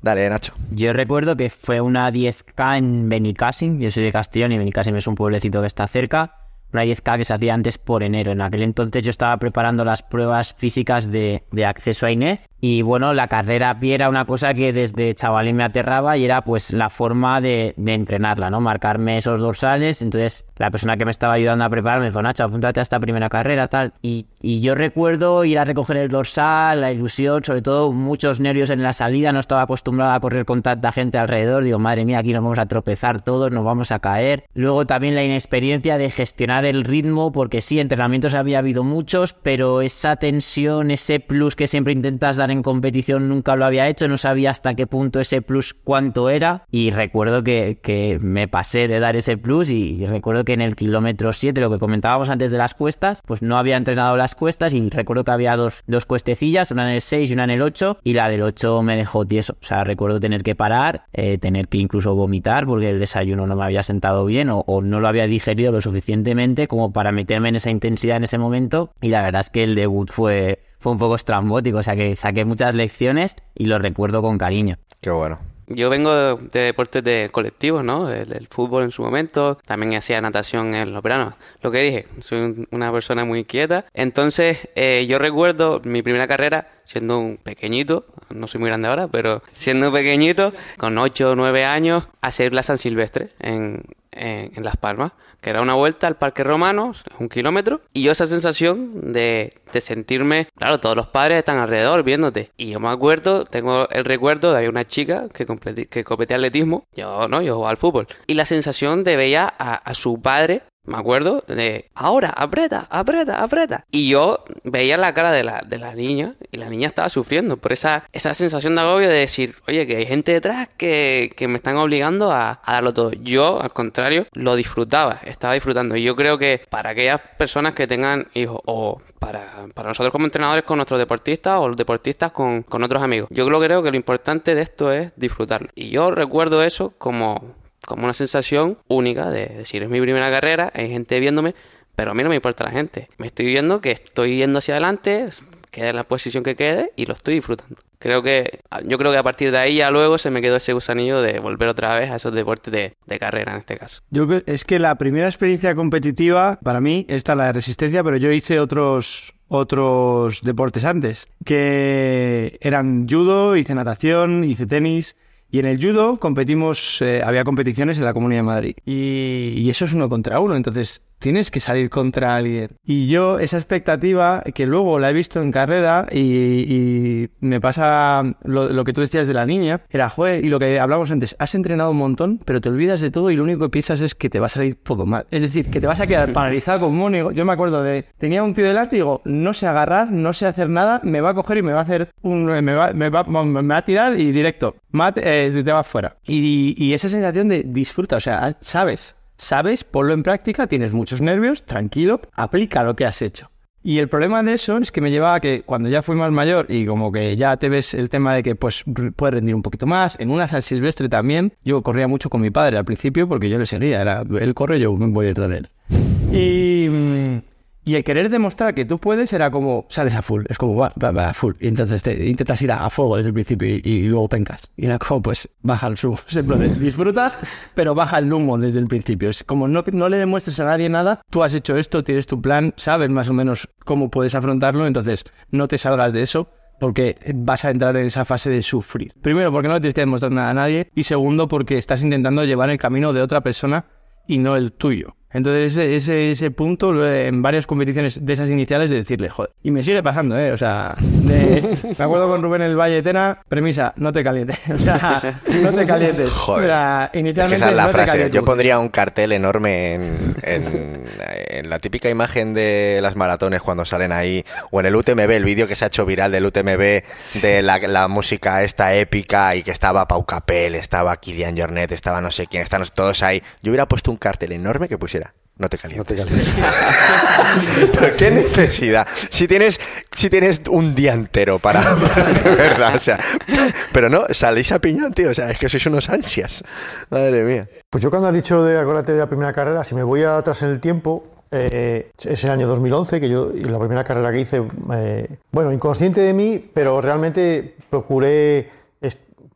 Dale, 0.06 0.30
Nacho. 0.30 0.54
Yo 0.70 0.92
recuerdo 0.92 1.36
que 1.36 1.50
fue 1.50 1.80
una 1.80 2.08
10K 2.12 2.78
en 2.78 3.08
Benicàssim, 3.08 3.80
yo 3.80 3.90
soy 3.90 4.04
de 4.04 4.12
Castellón 4.12 4.52
y 4.52 4.58
Benicàssim 4.58 4.94
es 4.94 5.08
un 5.08 5.16
pueblecito 5.16 5.60
que 5.60 5.66
está 5.66 5.88
cerca. 5.88 6.45
Una 6.72 6.84
10K 6.84 7.18
que 7.18 7.24
se 7.24 7.34
hacía 7.34 7.54
antes 7.54 7.78
por 7.78 8.02
enero. 8.02 8.32
En 8.32 8.40
aquel 8.40 8.62
entonces 8.62 9.02
yo 9.02 9.10
estaba 9.10 9.36
preparando 9.38 9.84
las 9.84 10.02
pruebas 10.02 10.54
físicas 10.54 11.10
de, 11.10 11.42
acceso 11.66 12.06
a 12.06 12.10
INEF 12.10 12.46
y 12.60 12.82
bueno, 12.82 13.14
la 13.14 13.28
carrera 13.28 13.70
a 13.70 13.80
pie 13.80 13.94
era 13.94 14.08
una 14.08 14.24
cosa 14.24 14.54
que 14.54 14.72
desde 14.72 15.14
chavalín 15.14 15.56
me 15.56 15.64
aterraba 15.64 16.16
y 16.16 16.24
era 16.24 16.42
pues 16.42 16.72
la 16.72 16.88
forma 16.90 17.40
de, 17.40 17.74
entrenarla, 17.76 18.50
¿no? 18.50 18.60
Marcarme 18.60 19.18
esos 19.18 19.40
dorsales. 19.40 20.02
Entonces 20.02 20.44
la 20.56 20.70
persona 20.70 20.96
que 20.96 21.04
me 21.04 21.10
estaba 21.10 21.34
ayudando 21.34 21.64
a 21.64 21.70
preparar 21.70 22.00
me 22.00 22.06
dijo, 22.06 22.22
Nacho, 22.22 22.44
apúntate 22.44 22.80
a 22.80 22.82
esta 22.82 23.00
primera 23.00 23.28
carrera, 23.28 23.68
tal. 23.68 23.94
Y 24.02 24.26
yo 24.60 24.74
recuerdo 24.74 25.44
ir 25.44 25.58
a 25.58 25.64
recoger 25.64 25.96
el 25.98 26.08
dorsal, 26.08 26.80
la 26.80 26.92
ilusión, 26.92 27.44
sobre 27.44 27.62
todo 27.62 27.92
muchos 27.92 28.40
nervios 28.40 28.70
en 28.70 28.82
la 28.82 28.92
salida, 28.92 29.32
no 29.32 29.40
estaba 29.40 29.62
acostumbrado 29.62 30.12
a 30.12 30.20
correr 30.20 30.44
con 30.44 30.62
tanta 30.62 30.92
gente 30.92 31.18
alrededor. 31.18 31.64
Digo, 31.64 31.78
madre 31.78 32.04
mía, 32.04 32.18
aquí 32.18 32.32
nos 32.32 32.42
vamos 32.42 32.58
a 32.58 32.66
tropezar 32.66 33.22
todos, 33.22 33.50
nos 33.50 33.64
vamos 33.64 33.92
a 33.92 33.98
caer. 33.98 34.44
Luego 34.54 34.86
también 34.86 35.14
la 35.14 35.24
inexperiencia 35.24 35.98
de 35.98 36.10
gestionar 36.10 36.55
el 36.64 36.84
ritmo, 36.84 37.32
porque 37.32 37.60
sí, 37.60 37.80
entrenamientos 37.80 38.34
había 38.34 38.58
habido 38.58 38.84
muchos, 38.84 39.34
pero 39.34 39.82
esa 39.82 40.16
tensión, 40.16 40.90
ese 40.90 41.20
plus 41.20 41.56
que 41.56 41.66
siempre 41.66 41.92
intentas 41.92 42.36
dar 42.36 42.50
en 42.50 42.62
competición 42.62 43.28
nunca 43.28 43.56
lo 43.56 43.64
había 43.64 43.88
hecho, 43.88 44.08
no 44.08 44.16
sabía 44.16 44.50
hasta 44.50 44.74
qué 44.74 44.86
punto 44.86 45.20
ese 45.20 45.42
plus 45.42 45.74
cuánto 45.74 46.30
era. 46.30 46.64
Y 46.70 46.90
recuerdo 46.90 47.44
que, 47.44 47.78
que 47.82 48.18
me 48.20 48.48
pasé 48.48 48.88
de 48.88 49.00
dar 49.00 49.16
ese 49.16 49.36
plus 49.36 49.70
y, 49.70 50.04
recuerdo 50.06 50.44
que 50.44 50.52
en 50.52 50.60
el 50.60 50.76
kilómetro 50.76 51.32
7, 51.32 51.60
lo 51.60 51.70
que 51.70 51.78
comentábamos 51.78 52.30
antes 52.30 52.50
de 52.50 52.58
las 52.58 52.74
cuestas, 52.74 53.22
pues 53.26 53.42
no 53.42 53.58
había 53.58 53.76
entrenado 53.76 54.16
las 54.16 54.34
cuestas 54.34 54.72
y 54.72 54.88
recuerdo 54.88 55.24
que 55.24 55.30
había 55.30 55.56
dos, 55.56 55.82
dos 55.86 56.06
cuestecillas, 56.06 56.70
una 56.70 56.88
en 56.88 56.96
el 56.96 57.02
6 57.02 57.30
y 57.30 57.32
una 57.34 57.44
en 57.44 57.50
el 57.50 57.62
8 57.62 57.98
y 58.04 58.14
la 58.14 58.28
del 58.28 58.42
8 58.42 58.82
me 58.82 58.96
dejó 58.96 59.26
tieso, 59.26 59.56
o 59.60 59.64
sea, 59.64 59.84
recuerdo 59.84 60.20
tener 60.20 60.42
que 60.42 60.54
parar, 60.54 61.04
eh, 61.12 61.38
tener 61.38 61.68
que 61.68 61.78
incluso 61.78 62.14
vomitar 62.14 62.66
porque 62.66 62.90
el 62.90 62.98
desayuno 62.98 63.46
no 63.46 63.56
me 63.56 63.64
había 63.64 63.82
sentado 63.82 64.24
bien 64.24 64.48
o 64.50 64.64
no 64.82 65.00
lo 65.00 65.08
había 65.08 65.26
digerido 65.26 65.72
lo 65.72 65.80
suficientemente 65.80 66.45
como 66.68 66.92
para 66.92 67.12
meterme 67.12 67.48
en 67.48 67.56
esa 67.56 67.70
intensidad 67.70 68.16
en 68.18 68.24
ese 68.24 68.38
momento 68.38 68.92
y 69.00 69.08
la 69.08 69.22
verdad 69.22 69.40
es 69.40 69.50
que 69.50 69.64
el 69.64 69.74
debut 69.74 70.10
fue, 70.10 70.62
fue 70.78 70.92
un 70.92 70.98
poco 70.98 71.14
estrambótico, 71.16 71.78
o 71.78 71.82
sea 71.82 71.96
que 71.96 72.14
saqué 72.16 72.44
muchas 72.44 72.74
lecciones 72.74 73.36
y 73.54 73.64
lo 73.66 73.78
recuerdo 73.78 74.22
con 74.22 74.38
cariño. 74.38 74.78
Qué 75.00 75.10
bueno. 75.10 75.38
Yo 75.68 75.90
vengo 75.90 76.14
de, 76.14 76.36
de 76.52 76.60
deportes 76.60 77.02
de 77.02 77.28
colectivos, 77.32 77.82
¿no? 77.82 78.06
De- 78.06 78.24
del 78.24 78.46
fútbol 78.46 78.84
en 78.84 78.92
su 78.92 79.02
momento. 79.02 79.58
También 79.66 79.94
hacía 79.94 80.20
natación 80.20 80.76
en 80.76 80.92
los 80.92 81.02
veranos. 81.02 81.34
Lo 81.60 81.72
que 81.72 81.80
dije, 81.82 82.06
soy 82.20 82.38
un- 82.38 82.68
una 82.70 82.92
persona 82.92 83.24
muy 83.24 83.42
quieta. 83.44 83.84
Entonces, 83.92 84.68
eh, 84.76 85.06
yo 85.08 85.18
recuerdo 85.18 85.80
mi 85.82 86.02
primera 86.02 86.28
carrera 86.28 86.68
siendo 86.84 87.18
un 87.18 87.36
pequeñito, 87.38 88.06
no 88.30 88.46
soy 88.46 88.60
muy 88.60 88.68
grande 88.70 88.86
ahora, 88.86 89.08
pero 89.08 89.42
siendo 89.50 89.88
un 89.88 89.92
pequeñito, 89.92 90.52
con 90.78 90.96
8 90.98 91.30
o 91.32 91.34
9 91.34 91.64
años, 91.64 92.06
hacer 92.20 92.54
la 92.54 92.62
San 92.62 92.78
Silvestre 92.78 93.30
en, 93.40 93.82
en, 94.16 94.64
Las 94.64 94.76
Palmas, 94.76 95.12
que 95.40 95.50
era 95.50 95.62
una 95.62 95.74
vuelta 95.74 96.06
al 96.06 96.16
Parque 96.16 96.42
Romano, 96.42 96.92
un 97.18 97.28
kilómetro, 97.28 97.80
y 97.92 98.02
yo 98.02 98.12
esa 98.12 98.26
sensación 98.26 99.12
de, 99.12 99.52
de 99.72 99.80
sentirme, 99.80 100.48
claro, 100.56 100.80
todos 100.80 100.96
los 100.96 101.06
padres 101.06 101.38
están 101.38 101.58
alrededor 101.58 102.02
viéndote, 102.02 102.50
y 102.56 102.70
yo 102.70 102.80
me 102.80 102.88
acuerdo, 102.88 103.44
tengo 103.44 103.88
el 103.90 104.04
recuerdo 104.04 104.52
de 104.52 104.68
una 104.68 104.84
chica 104.84 105.28
que, 105.32 105.46
completi- 105.46 105.86
que 105.88 106.04
competía 106.04 106.36
atletismo, 106.36 106.84
yo 106.94 107.28
no, 107.28 107.42
yo 107.42 107.54
jugaba 107.54 107.70
al 107.70 107.76
fútbol, 107.76 108.06
y 108.26 108.34
la 108.34 108.44
sensación 108.46 109.04
de 109.04 109.16
veía 109.16 109.46
a 109.46 109.94
su 109.94 110.20
padre 110.20 110.62
me 110.86 110.98
acuerdo 110.98 111.42
de 111.46 111.90
ahora, 111.94 112.30
aprieta, 112.30 112.86
aprieta, 112.90 113.42
aprieta. 113.42 113.84
Y 113.90 114.08
yo 114.08 114.44
veía 114.64 114.96
la 114.96 115.14
cara 115.14 115.32
de 115.32 115.44
la, 115.44 115.62
de 115.66 115.78
la 115.78 115.94
niña 115.94 116.34
y 116.50 116.56
la 116.56 116.68
niña 116.68 116.88
estaba 116.88 117.08
sufriendo 117.08 117.56
por 117.56 117.72
esa, 117.72 118.04
esa 118.12 118.34
sensación 118.34 118.74
de 118.74 118.80
agobio 118.80 119.08
de 119.08 119.18
decir, 119.18 119.56
oye, 119.68 119.86
que 119.86 119.96
hay 119.96 120.06
gente 120.06 120.32
detrás 120.32 120.68
que, 120.76 121.32
que 121.36 121.48
me 121.48 121.56
están 121.56 121.76
obligando 121.76 122.32
a, 122.32 122.60
a 122.62 122.72
darlo 122.72 122.94
todo. 122.94 123.12
Yo, 123.12 123.60
al 123.60 123.72
contrario, 123.72 124.26
lo 124.32 124.56
disfrutaba, 124.56 125.20
estaba 125.24 125.54
disfrutando. 125.54 125.96
Y 125.96 126.02
yo 126.02 126.16
creo 126.16 126.38
que 126.38 126.60
para 126.70 126.90
aquellas 126.90 127.20
personas 127.36 127.74
que 127.74 127.86
tengan 127.86 128.28
hijos 128.34 128.60
o 128.66 129.00
para, 129.18 129.66
para 129.74 129.88
nosotros 129.88 130.12
como 130.12 130.26
entrenadores 130.26 130.64
con 130.64 130.78
nuestros 130.78 130.98
deportistas 130.98 131.58
o 131.58 131.68
los 131.68 131.76
deportistas 131.76 132.32
con, 132.32 132.62
con 132.62 132.82
otros 132.82 133.02
amigos, 133.02 133.28
yo 133.30 133.46
creo, 133.46 133.60
creo 133.60 133.82
que 133.82 133.90
lo 133.90 133.96
importante 133.96 134.54
de 134.54 134.62
esto 134.62 134.92
es 134.92 135.12
disfrutarlo. 135.16 135.68
Y 135.74 135.90
yo 135.90 136.10
recuerdo 136.10 136.62
eso 136.62 136.92
como 136.98 137.54
como 137.86 138.04
una 138.04 138.12
sensación 138.12 138.76
única 138.88 139.30
de 139.30 139.46
decir 139.46 139.82
es 139.82 139.88
mi 139.88 140.00
primera 140.00 140.30
carrera, 140.30 140.70
hay 140.74 140.90
gente 140.90 141.18
viéndome, 141.20 141.54
pero 141.94 142.10
a 142.10 142.14
mí 142.14 142.22
no 142.22 142.28
me 142.28 142.34
importa 142.34 142.64
la 142.64 142.70
gente. 142.70 143.08
Me 143.16 143.28
estoy 143.28 143.46
viendo 143.46 143.80
que 143.80 143.92
estoy 143.92 144.36
yendo 144.36 144.58
hacia 144.58 144.74
adelante, 144.74 145.30
quede 145.70 145.88
en 145.88 145.96
la 145.96 146.02
posición 146.02 146.44
que 146.44 146.56
quede 146.56 146.92
y 146.96 147.06
lo 147.06 147.14
estoy 147.14 147.34
disfrutando. 147.34 147.76
Creo 147.98 148.22
que, 148.22 148.60
yo 148.84 148.98
creo 148.98 149.12
que 149.12 149.18
a 149.18 149.22
partir 149.22 149.50
de 149.50 149.58
ahí 149.58 149.76
ya 149.76 149.90
luego 149.90 150.18
se 150.18 150.30
me 150.30 150.42
quedó 150.42 150.56
ese 150.56 150.74
gusanillo 150.74 151.22
de 151.22 151.38
volver 151.40 151.68
otra 151.68 151.98
vez 151.98 152.10
a 152.10 152.16
esos 152.16 152.34
deportes 152.34 152.70
de, 152.72 152.94
de 153.06 153.18
carrera 153.18 153.52
en 153.52 153.58
este 153.58 153.78
caso. 153.78 154.00
Yo 154.10 154.26
es 154.44 154.64
que 154.64 154.78
la 154.78 154.96
primera 154.96 155.26
experiencia 155.26 155.74
competitiva, 155.74 156.58
para 156.62 156.80
mí, 156.80 157.06
está 157.08 157.34
la 157.34 157.46
de 157.46 157.52
resistencia, 157.54 158.04
pero 158.04 158.18
yo 158.18 158.30
hice 158.32 158.60
otros 158.60 159.32
otros 159.48 160.40
deportes 160.42 160.84
antes, 160.84 161.28
que 161.44 162.58
eran 162.60 163.08
judo, 163.08 163.56
hice 163.56 163.74
natación, 163.74 164.44
hice 164.44 164.66
tenis. 164.66 165.16
Y 165.50 165.58
en 165.60 165.66
el 165.66 165.80
judo 165.80 166.18
competimos, 166.18 167.00
eh, 167.02 167.22
había 167.24 167.44
competiciones 167.44 167.98
en 167.98 168.04
la 168.04 168.14
Comunidad 168.14 168.40
de 168.40 168.46
Madrid. 168.46 168.76
Y, 168.84 169.54
y 169.56 169.70
eso 169.70 169.84
es 169.84 169.92
uno 169.92 170.08
contra 170.08 170.40
uno, 170.40 170.56
entonces 170.56 171.02
tienes 171.18 171.50
que 171.50 171.60
salir 171.60 171.90
contra 171.90 172.36
alguien. 172.36 172.70
Y 172.84 173.08
yo 173.08 173.38
esa 173.38 173.56
expectativa, 173.56 174.42
que 174.54 174.66
luego 174.66 174.98
la 174.98 175.10
he 175.10 175.12
visto 175.12 175.40
en 175.40 175.52
carrera 175.52 176.06
y, 176.10 177.28
me 177.40 177.60
pasa 177.60 178.22
lo, 178.42 178.84
que 178.84 178.92
tú 178.92 179.00
decías 179.00 179.28
de 179.28 179.34
la 179.34 179.46
niña, 179.46 179.82
era, 179.90 180.08
joder, 180.08 180.44
y 180.44 180.48
lo 180.48 180.58
que 180.58 180.78
hablamos 180.78 181.10
antes, 181.10 181.36
has 181.38 181.54
entrenado 181.54 181.90
un 181.90 181.98
montón, 181.98 182.40
pero 182.44 182.60
te 182.60 182.68
olvidas 182.68 183.00
de 183.00 183.10
todo 183.10 183.30
y 183.30 183.36
lo 183.36 183.44
único 183.44 183.64
que 183.66 183.70
piensas 183.70 184.00
es 184.00 184.14
que 184.14 184.30
te 184.30 184.40
va 184.40 184.46
a 184.46 184.50
salir 184.50 184.76
todo 184.76 185.06
mal. 185.06 185.26
Es 185.30 185.42
decir, 185.42 185.70
que 185.70 185.80
te 185.80 185.86
vas 185.86 186.00
a 186.00 186.06
quedar 186.06 186.32
paralizado 186.32 186.80
como 186.80 187.06
un. 187.06 187.34
Yo 187.34 187.44
me 187.44 187.52
acuerdo 187.52 187.82
de, 187.82 188.04
tenía 188.18 188.42
un 188.42 188.54
tío 188.54 188.64
delante 188.64 188.96
y 188.96 188.98
digo, 188.98 189.22
no 189.24 189.54
sé 189.54 189.66
agarrar, 189.66 190.10
no 190.10 190.32
sé 190.32 190.46
hacer 190.46 190.68
nada, 190.68 191.00
me 191.02 191.20
va 191.20 191.30
a 191.30 191.34
coger 191.34 191.58
y 191.58 191.62
me 191.62 191.72
va 191.72 191.80
a 191.80 191.82
hacer 191.82 192.10
un, 192.22 192.44
me 192.44 192.74
va, 192.74 192.92
me 192.92 193.08
va, 193.08 193.24
me 193.24 193.62
va 193.62 193.76
a 193.76 193.84
tirar 193.84 194.18
y 194.18 194.32
directo, 194.32 194.76
eh, 195.16 195.62
te 195.64 195.72
vas 195.72 195.86
fuera. 195.86 196.16
Y 196.24 196.92
esa 196.92 197.08
sensación 197.08 197.48
de 197.48 197.62
disfruta, 197.64 198.16
o 198.16 198.20
sea, 198.20 198.56
sabes, 198.60 199.16
sabes, 199.36 199.84
ponlo 199.84 200.14
en 200.14 200.22
práctica, 200.22 200.66
tienes 200.66 200.92
muchos 200.92 201.20
nervios, 201.20 201.64
tranquilo, 201.64 202.20
aplica 202.32 202.82
lo 202.82 202.96
que 202.96 203.06
has 203.06 203.22
hecho. 203.22 203.50
Y 203.82 204.00
el 204.00 204.08
problema 204.08 204.42
de 204.42 204.52
eso 204.52 204.78
es 204.78 204.90
que 204.90 205.00
me 205.00 205.12
llevaba 205.12 205.36
a 205.36 205.40
que 205.40 205.62
cuando 205.62 205.88
ya 205.88 206.02
fui 206.02 206.16
más 206.16 206.32
mayor 206.32 206.66
y 206.68 206.86
como 206.86 207.12
que 207.12 207.36
ya 207.36 207.56
te 207.56 207.68
ves 207.68 207.94
el 207.94 208.08
tema 208.08 208.34
de 208.34 208.42
que 208.42 208.56
pues 208.56 208.82
puedes 209.14 209.34
rendir 209.34 209.54
un 209.54 209.62
poquito 209.62 209.86
más, 209.86 210.18
en 210.18 210.32
una 210.32 210.48
San 210.48 210.60
Silvestre 210.60 211.08
también, 211.08 211.52
yo 211.64 211.82
corría 211.82 212.08
mucho 212.08 212.28
con 212.28 212.40
mi 212.40 212.50
padre 212.50 212.78
al 212.78 212.84
principio 212.84 213.28
porque 213.28 213.48
yo 213.48 213.60
le 213.60 213.66
seguía, 213.66 214.00
era, 214.00 214.24
él 214.40 214.54
corre, 214.54 214.80
yo 214.80 214.92
voy 214.92 215.26
detrás 215.26 215.48
de 215.50 215.58
él. 215.58 215.70
Y 217.86 217.94
el 217.94 218.02
querer 218.02 218.28
demostrar 218.30 218.74
que 218.74 218.84
tú 218.84 218.98
puedes 218.98 219.32
era 219.32 219.52
como, 219.52 219.86
sales 219.90 220.12
a 220.14 220.20
full, 220.20 220.44
es 220.48 220.58
como, 220.58 220.74
va, 220.74 220.92
va, 221.00 221.12
va, 221.12 221.28
a 221.30 221.34
full. 221.34 221.54
Y 221.60 221.68
entonces 221.68 222.02
te 222.02 222.26
intentas 222.26 222.60
ir 222.60 222.72
a, 222.72 222.90
fuego 222.90 223.16
desde 223.16 223.28
el 223.28 223.34
principio 223.34 223.68
y, 223.68 224.02
luego 224.02 224.28
pencas. 224.28 224.68
Y 224.76 224.86
era 224.86 224.98
como, 224.98 225.22
pues, 225.22 225.48
baja 225.62 225.86
el 225.86 225.96
sumo. 225.96 226.18
Disfruta, 226.80 227.38
pero 227.76 227.94
baja 227.94 228.18
el 228.18 228.32
humo 228.32 228.58
desde 228.58 228.80
el 228.80 228.88
principio. 228.88 229.30
Es 229.30 229.44
como 229.44 229.68
no, 229.68 229.84
no 229.92 230.08
le 230.08 230.16
demuestres 230.16 230.58
a 230.58 230.64
nadie 230.64 230.88
nada, 230.88 231.22
tú 231.30 231.44
has 231.44 231.54
hecho 231.54 231.76
esto, 231.76 232.02
tienes 232.02 232.26
tu 232.26 232.42
plan, 232.42 232.74
sabes 232.76 233.08
más 233.08 233.28
o 233.28 233.32
menos 233.32 233.68
cómo 233.84 234.10
puedes 234.10 234.34
afrontarlo, 234.34 234.84
entonces 234.88 235.22
no 235.52 235.68
te 235.68 235.78
salgas 235.78 236.12
de 236.12 236.22
eso 236.22 236.50
porque 236.80 237.16
vas 237.36 237.64
a 237.64 237.70
entrar 237.70 237.96
en 237.96 238.06
esa 238.06 238.24
fase 238.24 238.50
de 238.50 238.62
sufrir. 238.62 239.14
Primero, 239.22 239.52
porque 239.52 239.68
no 239.68 239.74
le 239.74 239.80
tienes 239.80 239.94
que 239.94 240.00
demostrar 240.00 240.32
nada 240.32 240.50
a 240.50 240.54
nadie. 240.54 240.90
Y 240.92 241.04
segundo, 241.04 241.46
porque 241.46 241.78
estás 241.78 242.02
intentando 242.02 242.44
llevar 242.44 242.68
el 242.68 242.78
camino 242.78 243.12
de 243.12 243.22
otra 243.22 243.42
persona 243.42 243.86
y 244.26 244.38
no 244.38 244.56
el 244.56 244.72
tuyo. 244.72 245.16
Entonces 245.32 245.72
ese, 245.76 245.96
ese, 245.96 246.30
ese 246.30 246.50
punto 246.50 247.06
en 247.06 247.42
varias 247.42 247.66
competiciones 247.66 248.24
de 248.24 248.32
esas 248.32 248.48
iniciales 248.48 248.88
de 248.90 248.96
decirle, 248.96 249.28
joder. 249.28 249.50
Y 249.62 249.70
me 249.70 249.82
sigue 249.82 250.02
pasando, 250.02 250.38
¿eh? 250.38 250.52
O 250.52 250.56
sea, 250.56 250.94
de- 250.98 251.76
me 251.98 252.04
acuerdo 252.04 252.28
con 252.28 252.42
Rubén 252.42 252.62
el 252.62 252.76
Valle 252.76 253.02
Tena, 253.02 253.42
premisa, 253.48 253.92
no 253.96 254.12
te 254.12 254.22
calientes. 254.24 254.58
O 254.70 254.78
sea, 254.78 255.40
no 255.62 255.72
te 255.72 255.84
calientes. 255.86 256.30
Joder. 256.30 256.64
O 256.64 256.66
sea, 256.68 257.04
Es 257.06 257.10
que 257.12 257.18
inicialmente 257.18 257.56
esa 257.56 257.70
es 257.70 257.76
la 257.76 257.84
no 257.84 257.88
frase. 257.90 258.30
Yo 258.30 258.44
pondría 258.44 258.78
un 258.78 258.88
cartel 258.88 259.32
enorme 259.32 259.94
en, 259.94 260.16
en- 260.42 261.06
en 261.48 261.70
la 261.70 261.78
típica 261.80 262.08
imagen 262.08 262.54
de 262.54 263.00
las 263.02 263.16
maratones 263.16 263.62
cuando 263.62 263.84
salen 263.84 264.12
ahí, 264.12 264.44
o 264.70 264.80
en 264.80 264.86
el 264.86 264.94
UTMB, 264.94 265.30
el 265.30 265.44
vídeo 265.44 265.66
que 265.66 265.74
se 265.74 265.84
ha 265.84 265.88
hecho 265.88 266.04
viral 266.06 266.30
del 266.32 266.44
UTMB, 266.46 267.02
de 267.42 267.62
la, 267.62 267.78
la 267.78 268.08
música 268.08 268.62
esta 268.62 268.94
épica 268.94 269.54
y 269.56 269.62
que 269.62 269.70
estaba 269.70 270.06
Pau 270.06 270.24
Capel, 270.24 270.74
estaba 270.74 271.16
Kilian 271.16 271.56
Jornet, 271.56 271.92
estaba 271.92 272.20
no 272.20 272.30
sé 272.30 272.46
quién, 272.46 272.62
están 272.62 272.84
todos 272.94 273.22
ahí. 273.22 273.42
Yo 273.62 273.70
hubiera 273.70 273.86
puesto 273.86 274.10
un 274.10 274.16
cartel 274.18 274.52
enorme 274.52 274.88
que 274.88 274.98
pusiera. 274.98 275.25
No 275.58 275.68
te 275.70 275.76
No 275.76 275.82
calientes. 275.82 276.16
te 276.16 276.16
calientes. 276.24 276.54
Pero 277.92 278.16
qué 278.16 278.30
necesidad. 278.30 279.06
Si 279.30 279.48
tienes, 279.48 279.80
si 280.14 280.28
tienes 280.28 280.60
un 280.68 280.94
día 280.94 281.14
entero 281.14 281.58
para, 281.58 281.80
para- 281.96 282.32
de 282.32 282.50
verdad, 282.50 282.94
o 282.94 282.98
sea, 282.98 283.18
pero 283.92 284.10
no, 284.10 284.26
salís 284.30 284.70
a 284.72 284.78
piñón, 284.80 285.12
tío, 285.12 285.30
o 285.30 285.34
sea, 285.34 285.50
es 285.50 285.58
que 285.58 285.68
sois 285.68 285.86
unos 285.86 286.08
ansias. 286.10 286.62
Madre 287.10 287.42
mía. 287.44 287.68
Pues 287.88 288.02
yo 288.04 288.10
cuando 288.10 288.28
has 288.28 288.34
dicho 288.34 288.62
de 288.64 288.78
acuérdate 288.78 289.12
de 289.12 289.18
la 289.18 289.26
primera 289.26 289.52
carrera, 289.52 289.82
si 289.84 289.94
me 289.94 290.02
voy 290.02 290.22
atrás 290.24 290.62
en 290.62 290.70
el 290.70 290.80
tiempo, 290.80 291.24
eh, 291.50 292.10
es 292.22 292.44
el 292.44 292.50
año 292.50 292.66
2011, 292.68 293.20
que 293.20 293.28
yo, 293.28 293.50
y 293.54 293.62
la 293.64 293.78
primera 293.78 294.04
carrera 294.04 294.30
que 294.32 294.40
hice, 294.40 294.62
eh, 294.92 295.26
bueno, 295.52 295.72
inconsciente 295.72 296.20
de 296.20 296.34
mí, 296.34 296.70
pero 296.74 297.00
realmente 297.00 297.76
procuré 297.88 298.68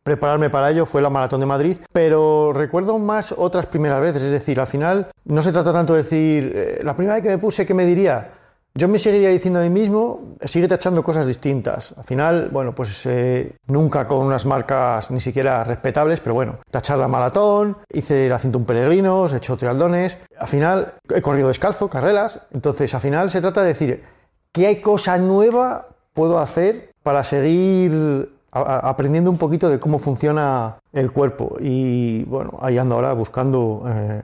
prepararme 0.03 0.49
para 0.49 0.71
ello 0.71 0.85
fue 0.85 1.01
la 1.01 1.09
Maratón 1.09 1.39
de 1.39 1.45
Madrid, 1.45 1.77
pero 1.93 2.53
recuerdo 2.53 2.97
más 2.97 3.33
otras 3.37 3.65
primeras 3.65 4.01
veces, 4.01 4.23
es 4.23 4.31
decir, 4.31 4.59
al 4.59 4.67
final 4.67 5.07
no 5.25 5.41
se 5.41 5.51
trata 5.51 5.71
tanto 5.71 5.93
de 5.93 6.03
decir, 6.03 6.53
eh, 6.55 6.79
la 6.83 6.95
primera 6.95 7.15
vez 7.15 7.23
que 7.23 7.29
me 7.29 7.37
puse, 7.37 7.65
¿qué 7.65 7.73
me 7.73 7.85
diría? 7.85 8.31
Yo 8.73 8.87
me 8.87 8.99
seguiría 8.99 9.29
diciendo 9.29 9.59
a 9.59 9.63
mí 9.63 9.69
mismo, 9.69 10.21
sigue 10.45 10.65
tachando 10.65 11.03
cosas 11.03 11.25
distintas. 11.25 11.93
Al 11.97 12.05
final, 12.05 12.47
bueno, 12.53 12.73
pues 12.73 13.05
eh, 13.05 13.57
nunca 13.67 14.07
con 14.07 14.25
unas 14.25 14.45
marcas 14.45 15.11
ni 15.11 15.19
siquiera 15.19 15.65
respetables, 15.65 16.21
pero 16.21 16.35
bueno, 16.35 16.59
tachar 16.69 16.97
la 16.97 17.09
maratón, 17.09 17.75
hice 17.91 18.29
la 18.29 18.39
un 18.41 18.63
peregrinos, 18.63 19.33
he 19.33 19.37
hecho 19.37 19.57
trialdones. 19.57 20.19
Al 20.39 20.47
final, 20.47 20.93
he 21.13 21.21
corrido 21.21 21.49
descalzo, 21.49 21.89
carreras. 21.89 22.39
Entonces, 22.53 22.93
al 22.93 23.01
final 23.01 23.29
se 23.29 23.41
trata 23.41 23.61
de 23.61 23.67
decir, 23.67 24.03
¿qué 24.53 24.79
cosa 24.79 25.17
nueva 25.17 25.89
puedo 26.13 26.39
hacer 26.39 26.91
para 27.03 27.25
seguir 27.25 28.29
aprendiendo 28.51 29.29
un 29.29 29.37
poquito 29.37 29.69
de 29.69 29.79
cómo 29.79 29.97
funciona 29.99 30.77
el 30.93 31.11
cuerpo? 31.11 31.55
Y 31.59 32.23
bueno, 32.25 32.57
ahí 32.61 32.77
ando 32.77 32.95
ahora 32.95 33.13
buscando. 33.13 33.83
Eh, 33.87 34.21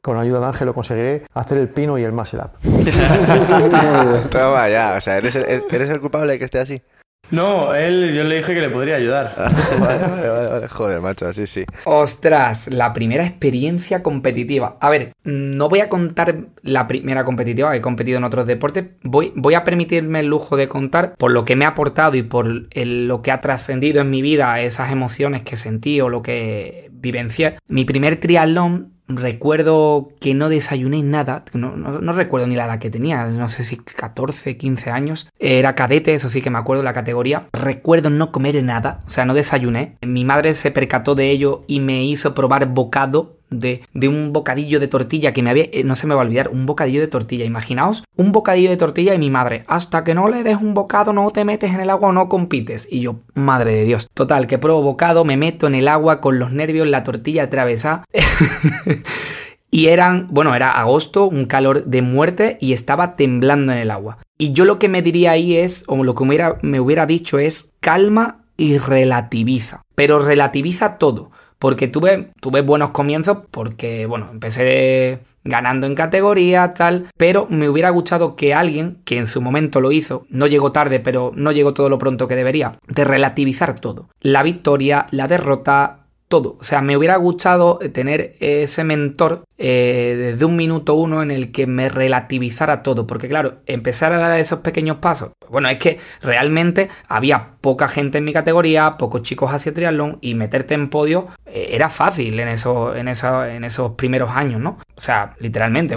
con 0.00 0.16
ayuda 0.16 0.38
de 0.38 0.46
Ángel 0.46 0.66
lo 0.66 0.74
conseguiré 0.74 1.24
hacer 1.34 1.58
el 1.58 1.68
pino 1.68 1.98
y 1.98 2.04
el 2.04 2.12
muscle 2.12 2.38
up. 2.38 2.50
Toma 4.30 4.68
ya, 4.68 4.94
o 4.96 5.00
sea, 5.00 5.16
¿eres 5.16 5.34
el, 5.34 5.64
eres 5.68 5.90
el 5.90 6.00
culpable 6.00 6.34
de 6.34 6.38
que 6.38 6.44
esté 6.44 6.60
así. 6.60 6.80
No, 7.30 7.74
él, 7.74 8.14
yo 8.14 8.24
le 8.24 8.36
dije 8.36 8.54
que 8.54 8.60
le 8.60 8.70
podría 8.70 8.96
ayudar. 8.96 9.34
Joder, 10.70 11.00
macho, 11.00 11.26
así 11.26 11.46
sí. 11.46 11.64
Ostras, 11.84 12.68
la 12.68 12.92
primera 12.92 13.24
experiencia 13.24 14.02
competitiva. 14.02 14.76
A 14.80 14.90
ver, 14.90 15.12
no 15.24 15.68
voy 15.68 15.80
a 15.80 15.88
contar 15.88 16.36
la 16.62 16.86
primera 16.86 17.24
competitiva, 17.24 17.74
he 17.74 17.80
competido 17.80 18.18
en 18.18 18.24
otros 18.24 18.46
deportes. 18.46 18.86
Voy, 19.02 19.32
voy 19.34 19.54
a 19.54 19.64
permitirme 19.64 20.20
el 20.20 20.26
lujo 20.26 20.56
de 20.56 20.68
contar 20.68 21.14
por 21.16 21.32
lo 21.32 21.44
que 21.44 21.56
me 21.56 21.64
ha 21.64 21.68
aportado 21.68 22.16
y 22.16 22.22
por 22.22 22.46
lo 22.46 23.22
que 23.22 23.32
ha 23.32 23.40
trascendido 23.40 24.00
en 24.00 24.10
mi 24.10 24.22
vida, 24.22 24.60
esas 24.60 24.90
emociones 24.90 25.42
que 25.42 25.56
sentí 25.56 26.00
o 26.00 26.08
lo 26.08 26.22
que 26.22 26.90
vivencié. 26.92 27.58
Mi 27.68 27.84
primer 27.84 28.16
triatlón 28.16 28.95
Recuerdo 29.08 30.08
que 30.20 30.34
no 30.34 30.48
desayuné 30.48 31.02
nada, 31.02 31.44
no, 31.52 32.12
recuerdo 32.12 32.46
ni 32.46 32.56
la 32.56 32.66
edad 32.66 32.78
que 32.78 32.90
tenía, 32.90 33.26
no 33.26 33.48
sé 33.48 33.62
si 33.62 33.76
14, 33.76 34.56
15 34.56 34.90
años. 34.90 35.30
Era 35.38 35.74
cadete, 35.74 36.14
eso 36.14 36.28
sí 36.28 36.42
que 36.42 36.50
me 36.50 36.58
acuerdo 36.58 36.82
la 36.82 36.92
categoría. 36.92 37.48
Recuerdo 37.52 38.10
no 38.10 38.32
comer 38.32 38.62
nada, 38.64 39.00
o 39.06 39.10
sea, 39.10 39.24
no 39.24 39.34
desayuné. 39.34 39.96
Mi 40.02 40.24
madre 40.24 40.54
se 40.54 40.70
percató 40.70 41.14
de 41.14 41.30
ello 41.30 41.64
y 41.66 41.80
me 41.80 42.04
hizo 42.04 42.34
probar 42.34 42.66
bocado 42.66 43.35
de, 43.50 43.82
un 44.08 44.32
bocadillo 44.32 44.80
de 44.80 44.88
tortilla 44.88 45.32
que 45.32 45.42
me 45.42 45.50
había, 45.50 45.64
eh, 45.72 45.82
no 45.84 45.94
se 45.94 46.06
me 46.06 46.14
va 46.14 46.22
a 46.22 46.24
olvidar, 46.24 46.48
un 46.48 46.66
bocadillo 46.66 47.00
de 47.00 47.08
tortilla. 47.08 47.44
Imaginaos 47.44 48.04
un 48.16 48.32
bocadillo 48.32 48.70
de 48.70 48.76
tortilla 48.76 49.14
y 49.14 49.18
mi 49.18 49.30
madre, 49.30 49.64
hasta 49.66 50.04
que 50.04 50.14
no 50.14 50.28
le 50.28 50.42
des 50.42 50.60
un 50.60 50.74
bocado 50.74 51.12
no 51.12 51.30
te 51.30 51.44
metes 51.44 51.74
en 51.74 51.80
el 51.80 51.90
agua 51.90 52.12
no 52.12 52.28
compites. 52.28 52.88
Y 52.90 53.00
yo, 53.00 53.16
madre 53.34 53.72
de 53.72 53.84
Dios. 53.84 54.08
Total, 54.14 54.46
que 54.46 54.58
pruebo 54.58 54.82
bocado, 54.82 55.24
me 55.24 55.36
meto 55.36 55.66
en 55.66 55.74
el 55.74 55.88
agua 55.88 56.20
con 56.20 56.38
los 56.38 56.52
nervios, 56.52 56.86
la 56.86 57.04
tortilla 57.04 57.44
atravesada. 57.44 58.04
y 59.70 59.86
eran, 59.86 60.28
bueno, 60.30 60.54
era 60.54 60.72
agosto, 60.72 61.26
un 61.26 61.46
calor 61.46 61.84
de 61.84 62.02
muerte 62.02 62.58
y 62.60 62.72
estaba 62.72 63.16
temblando 63.16 63.72
en 63.72 63.78
el 63.78 63.90
agua. 63.90 64.18
Y 64.38 64.52
yo 64.52 64.64
lo 64.64 64.78
que 64.78 64.88
me 64.88 65.02
diría 65.02 65.32
ahí 65.32 65.56
es, 65.56 65.84
o 65.88 66.02
lo 66.04 66.14
que 66.14 66.24
me 66.62 66.80
hubiera 66.80 67.06
dicho 67.06 67.38
es, 67.38 67.72
calma 67.80 68.44
y 68.56 68.78
relativiza. 68.78 69.82
Pero 69.94 70.18
relativiza 70.18 70.98
todo. 70.98 71.30
Porque 71.58 71.88
tuve, 71.88 72.30
tuve 72.40 72.60
buenos 72.60 72.90
comienzos, 72.90 73.38
porque, 73.50 74.06
bueno, 74.06 74.28
empecé 74.30 75.20
ganando 75.44 75.86
en 75.86 75.94
categoría, 75.94 76.74
tal, 76.74 77.06
pero 77.16 77.46
me 77.48 77.68
hubiera 77.68 77.90
gustado 77.90 78.36
que 78.36 78.52
alguien, 78.52 78.98
que 79.04 79.16
en 79.16 79.26
su 79.26 79.40
momento 79.40 79.80
lo 79.80 79.92
hizo, 79.92 80.26
no 80.28 80.46
llegó 80.46 80.72
tarde, 80.72 81.00
pero 81.00 81.32
no 81.34 81.52
llegó 81.52 81.72
todo 81.72 81.88
lo 81.88 81.98
pronto 81.98 82.28
que 82.28 82.36
debería, 82.36 82.72
de 82.88 83.04
relativizar 83.04 83.78
todo. 83.78 84.08
La 84.20 84.42
victoria, 84.42 85.06
la 85.10 85.28
derrota, 85.28 86.06
todo. 86.28 86.56
O 86.60 86.64
sea, 86.64 86.82
me 86.82 86.96
hubiera 86.96 87.16
gustado 87.16 87.78
tener 87.92 88.34
ese 88.40 88.84
mentor 88.84 89.44
eh, 89.58 90.32
desde 90.32 90.44
un 90.44 90.56
minuto 90.56 90.94
uno 90.94 91.22
en 91.22 91.30
el 91.30 91.52
que 91.52 91.66
me 91.66 91.88
relativizara 91.88 92.82
todo. 92.82 93.06
Porque 93.06 93.28
claro, 93.28 93.58
empezar 93.66 94.12
a 94.12 94.18
dar 94.18 94.38
esos 94.38 94.60
pequeños 94.60 94.98
pasos. 94.98 95.32
Bueno, 95.50 95.68
es 95.68 95.78
que 95.78 95.98
realmente 96.22 96.88
había 97.08 97.52
poca 97.60 97.88
gente 97.88 98.18
en 98.18 98.24
mi 98.24 98.32
categoría, 98.32 98.96
pocos 98.98 99.22
chicos 99.22 99.52
hacia 99.52 99.74
triatlón 99.74 100.18
y 100.20 100.34
meterte 100.34 100.74
en 100.74 100.88
podio 100.88 101.28
eh, 101.46 101.70
era 101.72 101.88
fácil 101.88 102.38
en, 102.38 102.48
en 102.48 103.64
esos 103.64 103.92
primeros 103.96 104.30
años, 104.30 104.60
¿no? 104.60 104.78
O 104.96 105.00
sea, 105.00 105.34
literalmente, 105.40 105.96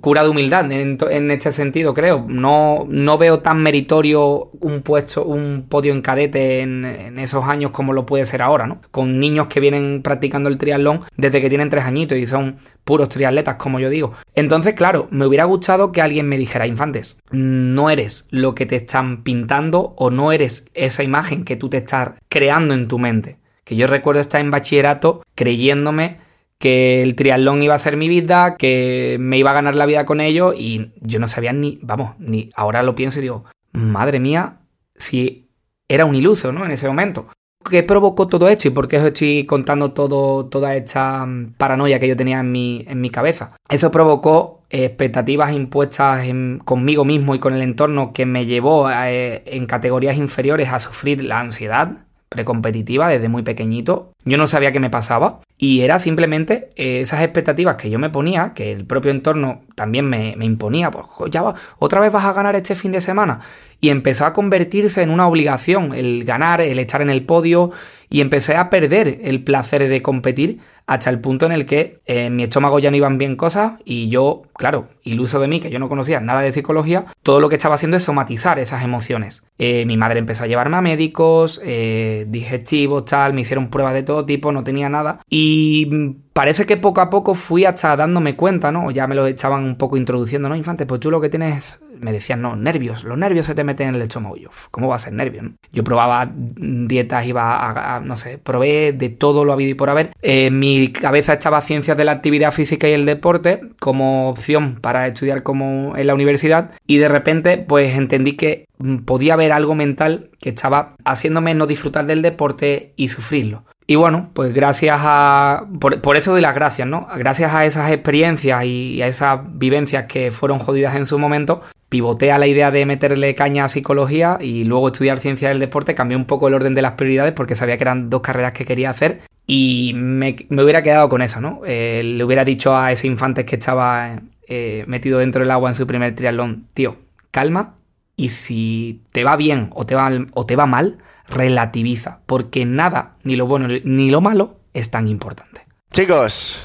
cura 0.00 0.22
de 0.22 0.28
humildad 0.28 0.70
en, 0.70 1.30
este 1.30 1.50
sentido, 1.52 1.94
creo. 1.94 2.24
No, 2.28 2.86
no 2.88 3.18
veo 3.18 3.40
tan 3.40 3.62
meritorio 3.62 4.50
un 4.60 4.82
puesto, 4.82 5.24
un 5.24 5.66
podio 5.68 5.92
en 5.92 6.00
cadete 6.00 6.60
en, 6.60 6.84
en 6.84 7.18
esos 7.18 7.44
años 7.44 7.72
como 7.72 7.92
lo 7.92 8.06
puede 8.06 8.24
ser 8.24 8.42
ahora, 8.42 8.66
¿no? 8.66 8.80
Con 8.90 9.18
niños 9.18 9.48
que 9.48 9.58
vienen 9.60 10.02
practicando 10.02 10.48
el 10.48 10.58
triatlón 10.58 11.00
desde 11.16 11.40
que 11.40 11.48
tienen 11.48 11.70
tres 11.70 11.84
añitos 11.84 12.18
y 12.18 12.26
son 12.26 12.56
puros 12.84 13.08
triatletas, 13.08 13.56
como 13.56 13.80
yo 13.80 13.90
digo. 13.90 14.12
Entonces, 14.34 14.74
claro, 14.74 15.08
me 15.10 15.26
hubiera 15.26 15.44
gustado 15.44 15.92
que 15.92 16.02
alguien 16.02 16.28
me 16.28 16.38
dijera, 16.38 16.66
Infantes, 16.66 17.20
no 17.30 17.90
eres 17.90 18.28
lo 18.30 18.54
que 18.54 18.66
te 18.66 18.76
están 18.76 19.22
pintando 19.22 19.94
o 19.96 20.10
no 20.10 20.32
eres 20.32 20.70
esa 20.74 21.02
imagen 21.02 21.44
que 21.44 21.56
tú 21.56 21.68
te 21.68 21.78
estás 21.78 22.10
creando 22.28 22.74
en 22.74 22.88
tu 22.88 22.98
mente. 22.98 23.38
Que 23.64 23.76
yo 23.76 23.86
recuerdo 23.86 24.20
estar 24.20 24.40
en 24.40 24.50
bachillerato 24.50 25.22
creyéndome 25.34 26.18
que 26.58 27.02
el 27.02 27.14
triatlón 27.14 27.62
iba 27.62 27.74
a 27.74 27.78
ser 27.78 27.96
mi 27.96 28.06
vida, 28.06 28.56
que 28.56 29.16
me 29.18 29.38
iba 29.38 29.50
a 29.50 29.54
ganar 29.54 29.74
la 29.74 29.86
vida 29.86 30.04
con 30.04 30.20
ello 30.20 30.52
y 30.52 30.92
yo 31.00 31.18
no 31.18 31.26
sabía 31.26 31.54
ni, 31.54 31.78
vamos, 31.80 32.16
ni 32.18 32.50
ahora 32.54 32.82
lo 32.82 32.94
pienso 32.94 33.18
y 33.18 33.22
digo, 33.22 33.46
madre 33.72 34.20
mía, 34.20 34.58
si 34.94 35.48
era 35.88 36.04
un 36.04 36.14
iluso, 36.14 36.52
¿no? 36.52 36.64
En 36.64 36.70
ese 36.70 36.86
momento. 36.86 37.28
¿Qué 37.68 37.82
provocó 37.82 38.26
todo 38.26 38.48
esto 38.48 38.68
y 38.68 38.70
por 38.70 38.88
qué 38.88 38.96
os 38.96 39.04
estoy 39.04 39.44
contando 39.44 39.92
todo, 39.92 40.46
toda 40.46 40.74
esta 40.74 41.24
mm, 41.26 41.52
paranoia 41.56 41.98
que 41.98 42.08
yo 42.08 42.16
tenía 42.16 42.40
en 42.40 42.50
mi, 42.50 42.84
en 42.88 43.00
mi 43.00 43.10
cabeza? 43.10 43.52
Eso 43.68 43.90
provocó 43.90 44.62
expectativas 44.70 45.52
impuestas 45.52 46.26
conmigo 46.64 47.04
mismo 47.04 47.34
y 47.34 47.38
con 47.38 47.54
el 47.54 47.62
entorno 47.62 48.12
que 48.12 48.24
me 48.24 48.46
llevó 48.46 48.90
eh, 48.90 49.42
en 49.46 49.66
categorías 49.66 50.16
inferiores 50.16 50.72
a 50.72 50.80
sufrir 50.80 51.24
la 51.24 51.40
ansiedad 51.40 52.06
precompetitiva 52.30 53.08
desde 53.08 53.28
muy 53.28 53.42
pequeñito. 53.42 54.12
Yo 54.24 54.38
no 54.38 54.46
sabía 54.46 54.70
qué 54.70 54.78
me 54.78 54.88
pasaba 54.88 55.40
y 55.58 55.80
era 55.80 55.98
simplemente 55.98 56.70
eh, 56.76 57.00
esas 57.00 57.22
expectativas 57.22 57.74
que 57.74 57.90
yo 57.90 57.98
me 57.98 58.08
ponía, 58.08 58.52
que 58.54 58.72
el 58.72 58.86
propio 58.86 59.10
entorno 59.10 59.62
también 59.74 60.08
me, 60.08 60.34
me 60.36 60.44
imponía, 60.44 60.90
pues 60.90 61.06
ya 61.30 61.42
va, 61.42 61.54
otra 61.78 62.00
vez 62.00 62.12
vas 62.12 62.24
a 62.24 62.32
ganar 62.32 62.54
este 62.54 62.76
fin 62.76 62.92
de 62.92 63.00
semana 63.00 63.40
y 63.80 63.88
empezó 63.88 64.26
a 64.26 64.32
convertirse 64.32 65.02
en 65.02 65.10
una 65.10 65.26
obligación 65.26 65.94
el 65.94 66.24
ganar, 66.24 66.60
el 66.60 66.78
estar 66.78 67.02
en 67.02 67.10
el 67.10 67.24
podio 67.24 67.70
y 68.10 68.20
empecé 68.20 68.56
a 68.56 68.70
perder 68.70 69.20
el 69.22 69.42
placer 69.44 69.88
de 69.88 70.02
competir 70.02 70.58
hasta 70.86 71.08
el 71.08 71.20
punto 71.20 71.46
en 71.46 71.52
el 71.52 71.66
que 71.66 71.98
en 72.06 72.16
eh, 72.16 72.30
mi 72.30 72.42
estómago 72.42 72.80
ya 72.80 72.90
no 72.90 72.96
iban 72.96 73.16
bien 73.16 73.36
cosas 73.36 73.74
y 73.84 74.08
yo, 74.08 74.42
claro, 74.54 74.88
iluso 75.04 75.38
de 75.38 75.46
mí, 75.46 75.60
que 75.60 75.70
yo 75.70 75.78
no 75.78 75.88
conocía 75.88 76.18
nada 76.18 76.40
de 76.40 76.50
psicología, 76.50 77.06
todo 77.22 77.38
lo 77.38 77.48
que 77.48 77.54
estaba 77.54 77.76
haciendo 77.76 77.96
es 77.96 78.02
somatizar 78.02 78.58
esas 78.58 78.82
emociones. 78.82 79.46
Eh, 79.58 79.84
mi 79.86 79.96
madre 79.96 80.18
empezó 80.18 80.42
a 80.42 80.46
llevarme 80.48 80.76
a 80.76 80.80
médicos, 80.80 81.60
eh, 81.64 82.26
digestivos, 82.28 83.04
tal, 83.04 83.34
me 83.34 83.42
hicieron 83.42 83.70
pruebas 83.70 83.94
de 83.94 84.02
todo 84.02 84.26
tipo, 84.26 84.50
no 84.50 84.64
tenía 84.64 84.88
nada 84.88 85.20
y 85.30 86.16
parece 86.32 86.66
que 86.66 86.76
poco 86.76 87.00
a 87.00 87.08
poco 87.08 87.34
fui 87.34 87.64
hasta 87.64 87.96
dándome 87.96 88.34
cuenta, 88.34 88.72
¿no? 88.72 88.90
Ya 88.90 89.06
me 89.06 89.14
lo 89.14 89.28
echaban 89.28 89.62
un 89.62 89.76
poco 89.76 89.96
introduciendo, 89.96 90.48
¿no? 90.48 90.56
Infante, 90.56 90.86
pues 90.86 91.00
tú 91.00 91.12
lo 91.12 91.20
que 91.20 91.28
tienes 91.28 91.78
me 92.00 92.12
decían, 92.12 92.42
no, 92.42 92.56
nervios, 92.56 93.04
los 93.04 93.18
nervios 93.18 93.46
se 93.46 93.54
te 93.54 93.64
meten 93.64 93.88
en 93.88 93.94
el 93.96 94.02
estómago. 94.02 94.36
Yo, 94.36 94.50
¿cómo 94.70 94.88
va 94.88 94.96
a 94.96 94.98
ser 94.98 95.12
nervios? 95.12 95.44
Yo 95.72 95.84
probaba 95.84 96.30
dietas, 96.34 97.26
iba 97.26 97.96
a, 97.96 98.00
no 98.00 98.16
sé, 98.16 98.38
probé 98.38 98.92
de 98.92 99.10
todo 99.10 99.44
lo 99.44 99.52
habido 99.52 99.70
y 99.70 99.74
por 99.74 99.90
haber. 99.90 100.10
En 100.22 100.58
mi 100.58 100.88
cabeza 100.88 101.34
estaba 101.34 101.60
ciencias 101.60 101.96
de 101.96 102.04
la 102.04 102.12
actividad 102.12 102.52
física 102.52 102.88
y 102.88 102.92
el 102.92 103.06
deporte 103.06 103.60
como 103.78 104.30
opción 104.30 104.76
para 104.80 105.06
estudiar 105.06 105.42
como 105.42 105.96
en 105.96 106.06
la 106.06 106.14
universidad 106.14 106.72
y 106.86 106.98
de 106.98 107.08
repente 107.08 107.58
pues 107.58 107.96
entendí 107.96 108.32
que 108.32 108.66
podía 109.04 109.34
haber 109.34 109.52
algo 109.52 109.74
mental 109.74 110.30
que 110.40 110.50
estaba 110.50 110.96
haciéndome 111.04 111.54
no 111.54 111.66
disfrutar 111.66 112.06
del 112.06 112.22
deporte 112.22 112.92
y 112.96 113.08
sufrirlo. 113.08 113.64
Y 113.86 113.96
bueno, 113.96 114.30
pues 114.34 114.54
gracias 114.54 115.00
a. 115.02 115.66
Por, 115.80 116.16
eso 116.16 116.30
doy 116.30 116.40
las 116.40 116.54
gracias, 116.54 116.86
¿no? 116.86 117.08
Gracias 117.16 117.52
a 117.52 117.64
esas 117.64 117.90
experiencias 117.90 118.64
y 118.64 119.02
a 119.02 119.08
esas 119.08 119.40
vivencias 119.44 120.04
que 120.04 120.30
fueron 120.30 120.60
jodidas 120.60 120.94
en 120.94 121.06
su 121.06 121.18
momento, 121.18 121.60
pivoté 121.90 122.32
a 122.32 122.38
la 122.38 122.46
idea 122.46 122.70
de 122.70 122.86
meterle 122.86 123.34
caña 123.34 123.64
a 123.64 123.68
psicología 123.68 124.38
y 124.40 124.64
luego 124.64 124.86
estudiar 124.86 125.18
ciencia 125.18 125.50
del 125.50 125.58
deporte. 125.58 125.94
Cambié 125.94 126.16
un 126.16 126.24
poco 126.24 126.48
el 126.48 126.54
orden 126.54 126.74
de 126.74 126.80
las 126.80 126.92
prioridades 126.92 127.32
porque 127.34 127.54
sabía 127.54 127.76
que 127.76 127.84
eran 127.84 128.08
dos 128.08 128.22
carreras 128.22 128.52
que 128.52 128.64
quería 128.64 128.90
hacer 128.90 129.20
y 129.46 129.92
me, 129.96 130.36
hubiera 130.50 130.82
quedado 130.82 131.08
con 131.08 131.20
eso, 131.20 131.40
¿no? 131.40 131.60
Eh, 131.66 132.02
le 132.04 132.24
hubiera 132.24 132.44
dicho 132.44 132.76
a 132.76 132.92
ese 132.92 133.08
infante 133.08 133.44
que 133.44 133.56
estaba 133.56 134.20
eh, 134.46 134.84
metido 134.86 135.18
dentro 135.18 135.42
del 135.42 135.50
agua 135.50 135.68
en 135.68 135.74
su 135.74 135.86
primer 135.86 136.14
triatlón, 136.14 136.66
tío, 136.72 136.96
calma 137.32 137.74
y 138.16 138.28
si 138.28 139.02
te 139.10 139.24
va 139.24 139.36
bien 139.36 139.70
o 139.74 139.84
te 139.84 139.96
va, 139.96 140.10
o 140.34 140.46
te 140.46 140.54
va 140.54 140.66
mal, 140.66 140.98
relativiza, 141.28 142.20
porque 142.26 142.64
nada, 142.64 143.16
ni 143.24 143.34
lo 143.34 143.46
bueno 143.46 143.66
ni 143.82 144.10
lo 144.10 144.20
malo, 144.20 144.60
es 144.74 144.90
tan 144.92 145.08
importante. 145.08 145.66
Chicos, 145.92 146.64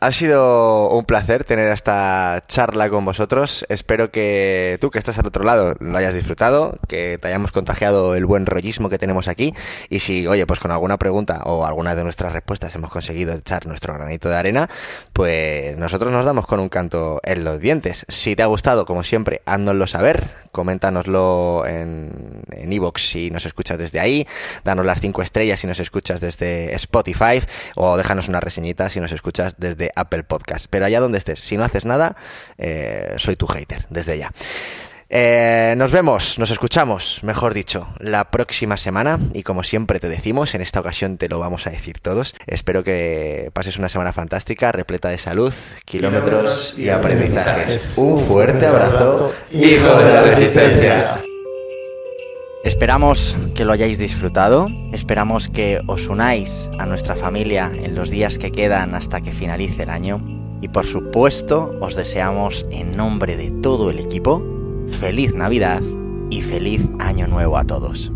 ha 0.00 0.12
sido 0.12 0.90
un 0.90 1.04
placer 1.04 1.44
tener 1.44 1.70
esta 1.70 2.42
charla 2.46 2.88
con 2.90 3.04
vosotros. 3.04 3.64
Espero 3.68 4.10
que 4.10 4.78
tú 4.80 4.90
que 4.90 4.98
estás 4.98 5.18
al 5.18 5.26
otro 5.26 5.44
lado 5.44 5.74
lo 5.80 5.96
hayas 5.96 6.14
disfrutado, 6.14 6.78
que 6.88 7.18
te 7.20 7.28
hayamos 7.28 7.52
contagiado 7.52 8.14
el 8.14 8.26
buen 8.26 8.46
rollismo 8.46 8.88
que 8.88 8.98
tenemos 8.98 9.28
aquí. 9.28 9.54
Y 9.88 10.00
si, 10.00 10.26
oye, 10.26 10.46
pues 10.46 10.60
con 10.60 10.70
alguna 10.70 10.98
pregunta 10.98 11.42
o 11.44 11.66
alguna 11.66 11.94
de 11.94 12.04
nuestras 12.04 12.32
respuestas 12.32 12.74
hemos 12.74 12.90
conseguido 12.90 13.34
echar 13.34 13.66
nuestro 13.66 13.94
granito 13.94 14.28
de 14.28 14.36
arena, 14.36 14.68
pues 15.12 15.76
nosotros 15.78 16.12
nos 16.12 16.24
damos 16.24 16.46
con 16.46 16.60
un 16.60 16.68
canto 16.68 17.20
en 17.22 17.44
los 17.44 17.60
dientes. 17.60 18.04
Si 18.08 18.36
te 18.36 18.42
ha 18.42 18.46
gustado, 18.46 18.86
como 18.86 19.04
siempre, 19.04 19.42
háznoslo 19.46 19.86
saber. 19.86 20.46
Coméntanoslo 20.52 21.64
en 21.66 22.42
en 22.50 22.72
iVoox 22.72 23.00
si 23.00 23.30
nos 23.30 23.46
escuchas 23.46 23.78
desde 23.78 24.00
ahí. 24.00 24.26
Danos 24.64 24.86
las 24.86 25.00
cinco 25.00 25.22
estrellas 25.22 25.60
si 25.60 25.66
nos 25.66 25.78
escuchas 25.78 26.20
desde 26.20 26.74
Spotify. 26.74 27.40
O 27.74 27.96
déjanos 27.96 28.28
una 28.28 28.40
reseñita 28.40 28.88
si 28.90 29.00
nos 29.00 29.12
escuchas 29.12 29.54
desde 29.58 29.92
Apple 29.96 30.22
Podcast. 30.24 30.66
Pero 30.70 30.86
allá 30.86 31.00
donde 31.00 31.18
estés, 31.18 31.40
si 31.40 31.56
no 31.56 31.64
haces 31.64 31.84
nada, 31.84 32.16
eh, 32.58 33.14
soy 33.18 33.36
tu 33.36 33.46
hater, 33.46 33.86
desde 33.90 34.18
ya. 34.18 34.30
Eh, 35.08 35.74
nos 35.76 35.92
vemos, 35.92 36.36
nos 36.38 36.50
escuchamos, 36.50 37.20
mejor 37.22 37.54
dicho, 37.54 37.86
la 38.00 38.30
próxima 38.32 38.76
semana 38.76 39.20
y 39.34 39.44
como 39.44 39.62
siempre 39.62 40.00
te 40.00 40.08
decimos, 40.08 40.54
en 40.56 40.62
esta 40.62 40.80
ocasión 40.80 41.16
te 41.16 41.28
lo 41.28 41.38
vamos 41.38 41.66
a 41.66 41.70
decir 41.70 42.00
todos. 42.00 42.34
Espero 42.46 42.82
que 42.82 43.50
pases 43.52 43.76
una 43.78 43.88
semana 43.88 44.12
fantástica, 44.12 44.72
repleta 44.72 45.08
de 45.08 45.18
salud, 45.18 45.54
kilómetros 45.84 46.76
y 46.76 46.88
aprendizajes. 46.88 47.94
Un 47.96 48.18
fuerte 48.26 48.66
abrazo, 48.66 49.32
hijo 49.52 49.96
de 49.96 50.12
la 50.12 50.22
resistencia. 50.22 51.20
Esperamos 52.66 53.36
que 53.54 53.64
lo 53.64 53.70
hayáis 53.70 53.96
disfrutado, 53.96 54.66
esperamos 54.92 55.46
que 55.46 55.80
os 55.86 56.08
unáis 56.08 56.68
a 56.80 56.84
nuestra 56.84 57.14
familia 57.14 57.70
en 57.72 57.94
los 57.94 58.10
días 58.10 58.38
que 58.38 58.50
quedan 58.50 58.96
hasta 58.96 59.20
que 59.20 59.30
finalice 59.30 59.84
el 59.84 59.90
año 59.90 60.20
y 60.60 60.66
por 60.66 60.84
supuesto 60.84 61.70
os 61.80 61.94
deseamos 61.94 62.66
en 62.72 62.96
nombre 62.96 63.36
de 63.36 63.52
todo 63.52 63.88
el 63.88 64.00
equipo 64.00 64.42
feliz 64.88 65.32
Navidad 65.32 65.80
y 66.28 66.42
feliz 66.42 66.82
Año 66.98 67.28
Nuevo 67.28 67.56
a 67.56 67.62
todos. 67.62 68.10